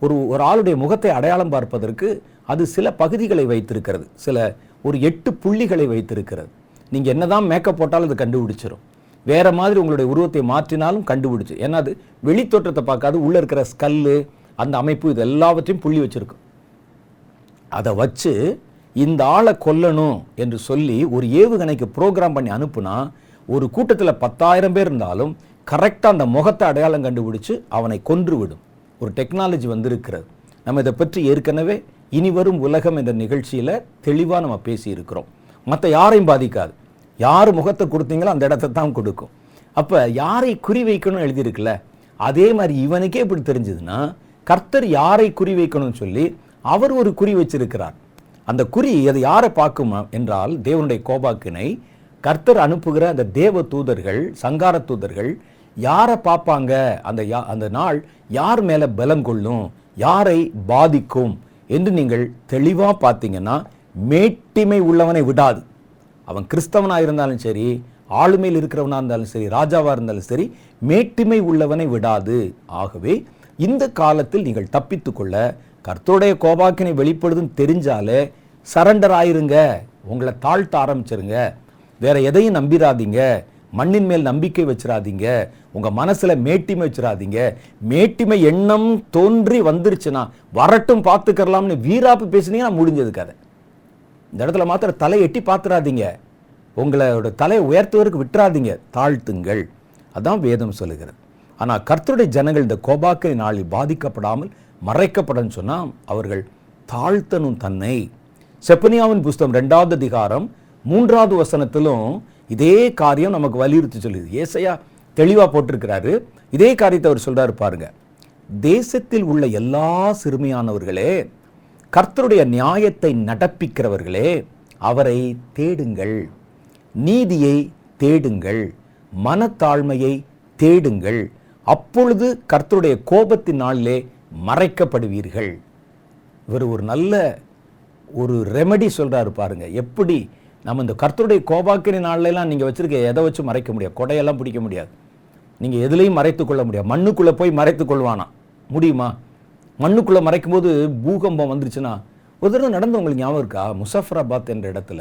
[0.00, 4.06] ஒரு ஒரு ஆளுடைய முகத்தை அடையாளம் பார்ப்பதற்கு அது சில பகுதிகளை வைத்திருக்கிறது.
[4.14, 4.36] சில
[4.82, 6.48] ஒரு எட்டு புள்ளிகளை வைத்திருக்கிறது.
[6.92, 8.84] நீங்கள் என்னதான் மேக்கப் போட்டாலும் அது கண்டுபிடிச்சிடும்
[9.30, 11.54] வேறு மாதிரி உங்களுடைய உருவத்தை மாற்றினாலும் கண்டுபிடிச்சு.
[11.64, 11.92] ஏன்னா அது
[12.28, 14.16] வெளித்தோற்றத்தை பார்க்காது உள்ளே இருக்கிற ஸ்கல்லு
[14.58, 16.42] அந்த அமைப்பு இது எல்லாவற்றையும் புள்ளி வச்சுருக்கும்
[17.78, 18.32] அதை வச்சு
[18.96, 22.94] இந்த ஆளை கொல்லணும் என்று சொல்லி ஒரு ஏவுகணைக்கு ப்ரோக்ராம் பண்ணி அனுப்புனா
[23.48, 25.32] ஒரு கூட்டத்தில் பத்தாயிரம் பேர் இருந்தாலும்
[25.68, 28.62] கரெக்டாக அந்த முகத்தை அடையாளம் கண்டுபிடிச்சு அவனை கொன்று விடும்
[29.00, 30.26] ஒரு டெக்னாலஜி வந்திருக்கிறது.
[30.66, 31.76] நம்ம இதை பற்றி ஏற்கனவே
[32.18, 33.74] இனி வரும் உலகம் என்ற நிகழ்ச்சியில்
[34.06, 35.28] தெளிவாக நம்ம பேசியிருக்கிறோம்.
[35.66, 36.72] மற்ற யாரையும் பாதிக்காது.
[37.20, 39.28] யார் முகத்தை கொடுத்தீங்களோ அந்த இடத்த தான் கொடுக்கும்.
[39.72, 41.80] அப்போ யாரை குறி வைக்கணும்னு எழுதியிருக்குல்ல
[42.16, 46.24] அதே மாதிரி இவனுக்கே இப்படி தெரிஞ்சதுன்னா கர்த்தர் யாரை குறி வைக்கணும்னு சொல்லி
[46.62, 47.96] அவர் ஒரு குறி வச்சிருக்கிறார்.
[48.44, 51.80] அந்த குறி அது யாரை பார்க்கும் என்றால் தேவனுடைய கோபாக்கினை
[52.20, 55.30] கர்த்தர் அனுப்புகிற அந்த தேவ தூதர்கள் சங்கார தூதர்கள்
[55.76, 57.00] யாரை பார்ப்பாங்க?
[57.00, 59.72] அந்த யா- அந்த நாள் யார் மேலே பலம் கொள்ளும்?
[59.96, 61.40] யாரை பாதிக்கும்?
[61.66, 63.64] என்று நீங்கள் தெளிவாக பார்த்தீங்கன்னா
[64.08, 65.62] மேட்டிமை உள்ளவனை விடாது.
[66.30, 67.66] அவன் கிறிஸ்தவனாக இருந்தாலும் சரி
[68.22, 70.46] ஆளுமையில் இருக்கிறவனாக இருந்தாலும் சரி ராஜாவாக இருந்தாலும் சரி
[70.90, 72.38] மேட்டிமை உள்ளவனை விடாது.
[72.82, 73.14] ஆகவே
[73.66, 75.34] இந்த காலத்தில் நீங்கள் தப்பித்துக்கொள்ள
[75.86, 78.20] கர்த்தருடைய கோபாக்கினை வெளிப்படுதுன்னு தெரிஞ்சாலே
[78.66, 79.56] சரண்டர் ஆயிருங்க.
[80.12, 81.36] உங்களை தாழ்த்த ஆரம்பிச்சிருங்க.
[82.00, 83.20] வேற எதையும் நம்பிடாதீங்க
[83.78, 85.26] மண்ணின் மேல் நம்பிக்கை வச்சிடாதீங்க
[85.76, 87.40] உங்கள் மனசில் மேட்டிமை வச்சிடாதீங்க
[87.90, 90.22] மேட்டிமை எண்ணம் தோன்றி வந்துருச்சுன்னா
[90.58, 93.34] வரட்டும் பார்த்துக்கரலாம்னு வீராப்பு பேசுனீங்கன்னா முடிஞ்சது கதை.
[94.32, 96.04] இந்த இடத்துல மாத்திரம் தலை எட்டி பார்த்துறாதீங்க.
[96.76, 98.72] உங்களோட தலையை உயர்த்துவதற்கு விட்டுறாதீங்க.
[98.96, 99.62] தாழ்த்துங்கள்.
[100.14, 101.18] அதான் வேதம் சொல்லுகிறது.
[101.58, 104.50] ஆனால் கர்த்தருடைய ஜனங்கள் இந்த கோபாக்கை நாளில் பாதிக்கப்படாமல்
[104.88, 106.42] மறைக்கப்படன்னு சொன்னால் அவர்கள்
[106.92, 108.10] தாழ்த்தனும் தன்னை.
[108.68, 110.46] செப்பனியாவின் புஸ்தகம் ரெண்டாவது அதிகாரம்
[110.84, 114.28] மூன்றாவது வசனத்திலும் இதே காரியம் நமக்கு வலியுறுத்தி சொல்லுது.
[114.42, 114.72] ஏசையா
[115.14, 116.12] தெளிவாக போட்டிருக்கிறாரு.
[116.50, 117.92] இதே காரியத்தை அவர் சொல்கிறார் பாருங்க.
[118.60, 121.12] தேசத்தில் உள்ள எல்லா சிறுமியானவர்களே
[121.96, 124.44] கர்த்தருடைய நியாயத்தை நடப்பிக்கிறவர்களே
[124.78, 126.28] அவரை தேடுங்கள்.
[126.94, 128.74] நீதியை தேடுங்கள்.
[129.24, 130.24] மனத்தாழ்மையை
[130.56, 131.30] தேடுங்கள்.
[131.62, 134.06] அப்பொழுது கர்த்தருடைய கோபத்தின் நாளிலே
[134.46, 135.58] மறைக்கப்படுவீர்கள்.
[136.48, 137.38] இவர் ஒரு நல்ல
[138.12, 139.68] ஒரு ரெமெடி சொல்கிறாரு பாருங்க.
[139.68, 140.30] எப்படி?
[140.64, 144.06] நம்ம இந்த கர்த்தருடைய கோபாக்கின நாள்லாம் நீங்கள் வச்சிருக்க எதை வச்சு மறைக்க முடியாது.
[144.06, 144.88] கொடையெல்லாம் பிடிக்க முடியாது.
[145.58, 146.96] நீங்கள் எதுலேயும் மறைத்து கொள்ள முடியாது.
[146.96, 148.26] மண்ணுக்குள்ளே போய் மறைத்து கொள்வானா?
[148.68, 149.16] முடியுமா?
[149.82, 150.70] மண்ணுக்குள்ளே மறைக்கும் போது
[151.04, 151.92] பூகம்பம் வந்துருச்சுன்னா
[152.42, 153.62] ஒரு தடவை நடந்தவங்களுக்கு ஞாபகம் இருக்கா?
[153.82, 155.00] முசாஃபராபாத் என்ற இடத்துல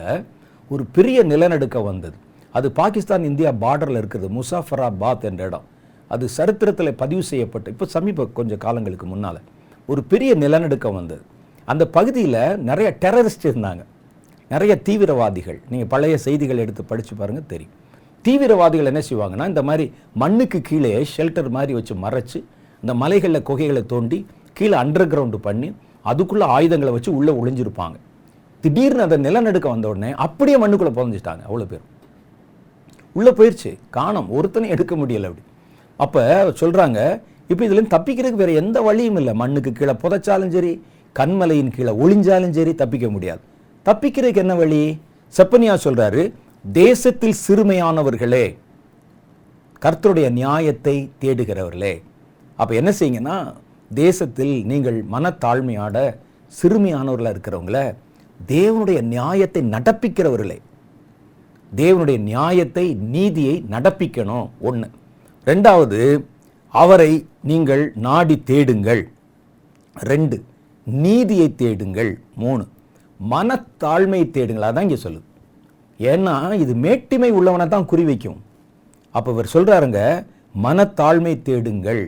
[0.69, 2.17] ஒரு பெரிய நிலநடுக்கம் வந்தது.
[2.57, 5.65] அது பாகிஸ்தான் இந்தியா பார்டரில் இருக்கிறது முசாஃபராபாத் என்ற இடம்.
[6.07, 9.41] அது சரித்திரத்தில் பதிவு செய்யப்பட்டு இப்போ சமீப கொஞ்சம் காலங்களுக்கு முன்னால்
[9.85, 11.23] ஒரு பெரிய நிலநடுக்கம் வந்தது.
[11.65, 13.83] அந்த பகுதியில் நிறைய டெரரிஸ்ட் இருந்தாங்க.
[14.53, 15.59] நிறைய தீவிரவாதிகள்.
[15.69, 17.75] நீங்கள் பழைய செய்திகள் எடுத்து படித்து பாருங்கள் தெரியும்.
[18.25, 22.39] தீவிரவாதிகள் என்ன செய்வாங்கன்னா இந்த மாதிரி மண்ணுக்கு கீழே ஷெல்டர் மாதிரி வச்சு மறைச்சு
[22.83, 24.25] இந்த மலைகளில் குகைகளை தோண்டி
[24.59, 25.69] கீழே அண்டர் கிரவுண்டு பண்ணி
[26.09, 27.97] அதுக்குள்ளே ஆயுதங்களை வச்சு உள்ளே ஒளிஞ்சிருப்பாங்க.
[28.63, 31.83] திடீர்னு அந்த நிலநடுக்க வந்த உடனே அப்படியே மண்ணுக்குள்ளே புதஞ்சிட்டாங்க அவ்வளோ பேர்.
[33.17, 34.29] உள்ளே போயிடுச்சு காணோம்.
[34.37, 35.43] ஒருத்தனையும் எடுக்க முடியல அப்படி.
[36.03, 36.21] அப்போ
[36.61, 36.99] சொல்கிறாங்க
[37.51, 39.33] இப்போ இதுலேருந்து தப்பிக்கிறதுக்கு வேறு எந்த வழியும் இல்லை.
[39.41, 40.71] மண்ணுக்கு கீழே புதைச்சாலும் சரி
[41.19, 43.41] கண்மலையின் கீழே ஒளிஞ்சாலும் சரி தப்பிக்க முடியாது.
[43.87, 44.81] தப்பிக்கிறதுக்கு என்ன வழி?
[45.37, 46.23] செப்பனியா சொல்றாரு
[46.81, 48.45] தேசத்தில் சிறுமையானவர்களே
[49.85, 51.93] கர்த்தருடைய நியாயத்தை தேடுகிறவர்களே.
[52.59, 53.37] அப்போ என்ன செய்யுங்கன்னா
[53.93, 55.97] தேசத்தில் நீங்கள் மனத்தாழ்மையாட
[56.59, 57.79] சிறுமியானவர்களாக இருக்கிறவங்கள
[58.39, 60.57] தேவனுடைய நியாயத்தை நடப்பிக்கிறவர்களே.
[61.71, 64.47] தேவனுடைய நியாயத்தை நீதியை நடப்பிக்கணும்.
[64.67, 64.87] ஒன்று
[65.45, 65.99] ரெண்டாவது
[66.69, 67.11] அவரை
[67.51, 69.01] நீங்கள் நாடி தேடுங்கள்.
[69.95, 70.37] ரெண்டு
[70.85, 72.11] நீதியை தேடுங்கள்.
[72.43, 72.63] மூணு
[73.19, 74.67] மனத்தாழ்மையை தேடுங்கள்.
[74.69, 75.27] அதான் இங்கே சொல்லுது.
[75.99, 78.39] ஏன்னா இது மேட்டிமை உள்ளவனை தான் குறிவைக்கும்
[79.11, 80.01] அப்போ இவர் சொல்கிறாருங்க
[80.65, 82.03] மனத்தாழ்மை தேடுங்கள்.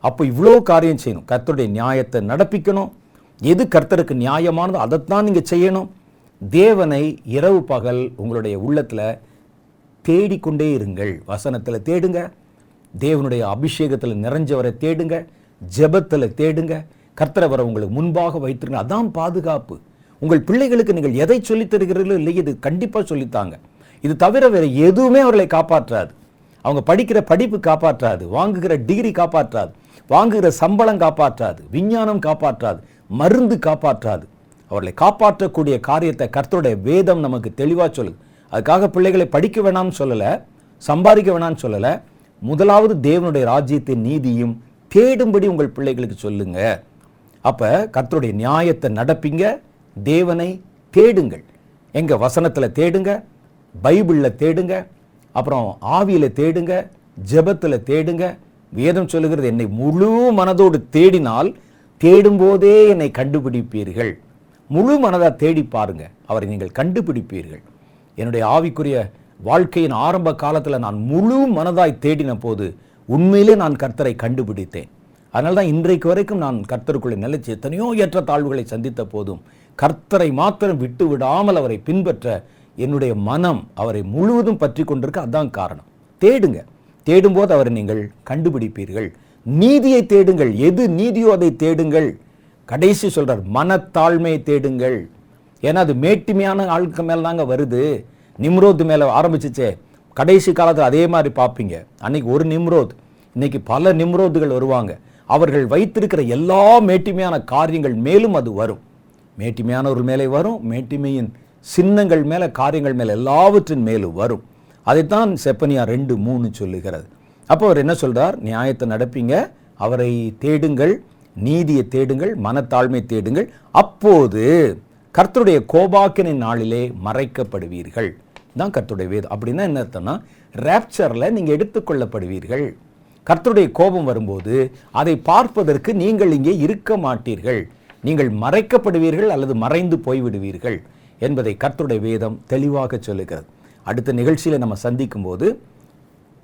[0.00, 1.28] அப்போ இவ்வளோ காரியம் செய்யணும்.
[1.28, 2.90] கர்த்தருடைய நியாயத்தை நடப்பிக்கணும்.
[3.40, 5.88] எது கர்த்தருக்கு நியாயமானதோ அதைத்தான் நீங்கள் செய்யணும்.
[6.48, 9.18] தேவனை இரவு பகல் உங்களுடைய உள்ளத்தில்
[10.02, 11.12] தேடிக்கொண்டே இருங்கள்.
[11.24, 12.30] வசனத்தில் தேடுங்க.
[12.98, 15.26] தேவனுடைய அபிஷேகத்தில் நிறைஞ்சவரை தேடுங்க.
[15.76, 16.86] ஜெபத்தில் தேடுங்க.
[17.20, 18.78] கர்த்தரை வர உங்களுக்கு முன்பாக வைத்திருங்க.
[18.84, 19.78] அதான் பாதுகாப்பு.
[20.18, 23.52] உங்கள் பிள்ளைகளுக்கு நீங்கள் எதை சொல்லித் தருகிறீர்களோ இல்லை இது கண்டிப்பாக சொல்லித்தாங்க.
[24.02, 26.10] இது தவிர வேறு எதுவுமே அவர்களை காப்பாற்றாது.
[26.62, 28.28] அவங்க படிக்கிற படிப்பு காப்பாற்றாது.
[28.28, 29.72] வாங்குகிற டிகிரி காப்பாற்றாது.
[30.12, 32.80] வாங்குகிற சம்பளம் காப்பாற்றாது விஞ்ஞானம் காப்பாற்றாது
[33.20, 34.24] மருந்து காப்பாற்றாது.
[34.70, 38.18] அவர்களை காப்பாற்றக்கூடிய காரியத்தை கர்த்தருடைய வேதம் நமக்கு தெளிவாக சொல்லுது.
[38.52, 40.30] அதுக்காக பிள்ளைகளை படிக்க வேணாம்னு சொல்லலை
[40.88, 41.92] சம்பாதிக்க வேணாம்னு சொல்லலை.
[42.42, 44.54] முதலாவது தேவனுடைய ராஜ்யத்தின் நீதியும்
[44.92, 46.58] தேடும்படி உங்கள் பிள்ளைகளுக்கு சொல்லுங்க.
[47.44, 49.44] அப்போ கர்த்தருடைய நியாயத்தை நடப்பிங்க
[49.96, 50.50] தேவனை
[50.94, 51.44] தேடுங்கள்.
[51.94, 53.10] எங்கள் வசனத்தில் தேடுங்க
[53.74, 54.74] பைபிளில் தேடுங்க
[55.34, 56.74] அப்புறம் ஆவியில் தேடுங்க
[57.30, 58.24] ஜெபத்தில் தேடுங்க
[58.78, 61.48] வேதம் சொல்லுகிறது என்னை முழு மனதோடு தேடினால்
[62.00, 64.12] தேடும்போதே என்னை கண்டுபிடிப்பீர்கள்.
[64.70, 67.62] முழு மனதாக தேடி பாருங்க அவரை நீங்கள் கண்டுபிடிப்பீர்கள்.
[68.18, 68.96] என்னுடைய ஆவிக்குரிய
[69.48, 72.66] வாழ்க்கையின் ஆரம்ப காலத்தில் நான் முழு மனதாய் தேடின போது
[73.08, 74.90] உண்மையிலே நான் கர்த்தரை கண்டுபிடித்தேன்.
[75.34, 79.40] அதனால தான் இன்றைக்கு வரைக்கும் நான் கர்த்தருக்குள்ளே நிலைச்சி எத்தனையோ ஏற்ற தாழ்வுகளை சந்தித்த போதும்
[79.78, 82.26] கர்த்தரை மாத்திரம் விட்டு விடாமல் அவரை பின்பற்ற
[82.84, 85.88] என்னுடைய மனம் அவரை முழுவதும் பற்றி கொண்டிருக்க அதான் காரணம்.
[86.22, 86.60] தேடுங்க.
[87.06, 89.12] தேடும்போது அவரை நீங்கள் கண்டுபிடிப்பீர்கள்.
[89.44, 90.54] நீதியை தேடுங்கள்.
[90.54, 92.18] எது நீதியோ அதை தேடுங்கள்.
[92.64, 95.08] கடைசி சொல்கிறார் மனத்தாழ்மையை தேடுங்கள்.
[95.60, 98.04] ஏன்னா அது மேட்டுமையான ஆளுக்கு மேலே தாங்க வருது.
[98.40, 99.78] நிம்ரோத் மேலே ஆரம்பிச்சிச்சே.
[100.14, 101.84] கடைசி காலத்தில் அதே மாதிரி பார்ப்பீங்க.
[101.98, 102.88] அன்னைக்கு ஒரு நிம்ரோத்.
[103.32, 104.98] இன்னைக்கு பல நிம்ரோதுகள் வருவாங்க.
[105.26, 108.78] அவர்கள் வைத்திருக்கிற எல்லா மேட்டிமையான காரியங்கள் மேலும் அது வரும்.
[109.38, 110.72] மேட்டிமையானவர்கள் மேலே வரும்.
[110.72, 114.42] மேட்டிமையின் சின்னங்கள் மேலே காரியங்கள் மேலே எல்லாவற்றின் மேலும் வரும்.
[114.86, 117.06] அதைத்தான் செப்பனியா ரெண்டு மூணு சொல்லுகிறது.
[117.50, 119.34] அப்போ அவர் என்ன சொல்கிறார் நியாயத்தை நடப்பீங்க
[119.84, 120.10] அவரை
[120.44, 120.94] தேடுங்கள்
[121.46, 123.46] நீதியை தேடுங்கள் மனத்தாழ்மை தேடுங்கள்.
[123.82, 124.44] அப்போது
[125.14, 128.10] கர்த்தருடைய கோபாக்கினை நாளிலே மறைக்கப்படுவீர்கள்.
[128.60, 129.32] தான் கர்த்தருடைய வேதம்.
[129.34, 130.14] அப்படின்னா என்ன அர்த்தம்னா
[130.54, 132.64] ரேப்சரில் நீங்கள் எடுத்துக்கொள்ளப்படுவீர்கள்.
[133.28, 134.54] கர்த்தருடைய கோபம் வரும்போது
[135.00, 137.60] அதை பார்ப்பதற்கு நீங்கள் இங்கே இருக்க மாட்டீர்கள்.
[138.06, 140.78] நீங்கள் மறைக்கப்படுவீர்கள் அல்லது மறைந்து போய்விடுவீர்கள்
[141.26, 143.48] என்பதை கர்த்தருடைய வேதம் தெளிவாக சொல்லுகிறது.
[143.82, 145.60] அடுத்த நிகழ்ச்சியில் நம்ம சந்திக்கும் போது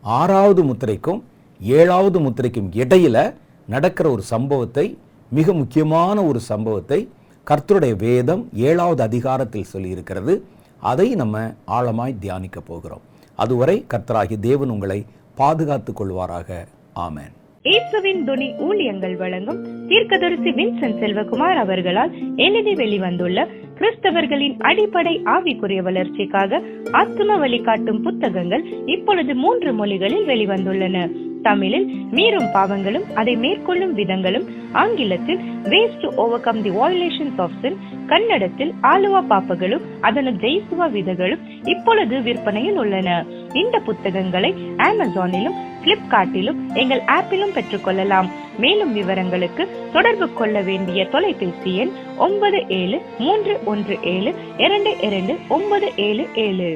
[0.01, 1.25] ஆறாவது முத்திரைக்கும்
[1.61, 3.35] ஏழாவது முத்திரைக்கும் இடையில்
[3.69, 4.99] நடக்கிற ஒரு சம்பவத்தை
[5.31, 7.09] மிக முக்கியமான ஒரு சம்பவத்தை
[7.51, 10.41] கர்த்தருடைய வேதம் ஏழாவது அதிகாரத்தில் சொல்லியிருக்கிறது.
[10.81, 13.01] அதை நம்ம ஆழமாய் தியானிக்க போகிறோம்.
[13.35, 16.67] அதுவரை கர்த்தராகி தேவன் உங்களை பாதுகாத்துக் கொள்வாராக.
[16.97, 17.33] ஆமேன்.
[17.63, 23.47] ஏசுவின் துணி ஊழியங்கள் வழங்கும் தீர்க்கதரிசி வின்சென்ட் செல்வகுமார் அவர்களால் எழுதி வெளிவந்துள்ள
[23.79, 26.63] கிறிஸ்தவர்களின் அடிப்படை ஆவிக்குரிய வளர்ச்சிக்காக
[26.93, 31.11] ஆத்ம வழிகாட்டும் புத்தகங்கள் இப்பொழுது மூன்று மொழிகளில் வெளிவந்துள்ளன.
[31.43, 38.73] தமிழில் மீறும் பாவங்களும் அதை மேற்கொள்ளும் விதங்களும் ஆங்கிலத்தில் ways to overcome the violations of sin கன்னடத்தில்
[38.83, 43.25] ஆலுவா பாப்பகளும் அதனு ஜெய்சுவா விதங்களும் இப்பொழுது விற்பனையில் உள்ளன.
[43.53, 48.45] இந்த புத்தகங்களை அமேசானிலும் பிளிப்கார்ட்டிலும் எங்கள் ஆப்பிலும் பெற்றுக்கொள்ளலாம்.
[48.59, 55.89] மேலும் விவரங்களுக்கு தொடர்பு கொள்ள வேண்டிய தொலைபேசி எண் ஒன்பது ஏழு மூன்று ஒன்று ஏழு இரண்டு இரண்டு ஒன்பது
[55.97, 56.71] ஏழு ஏழு.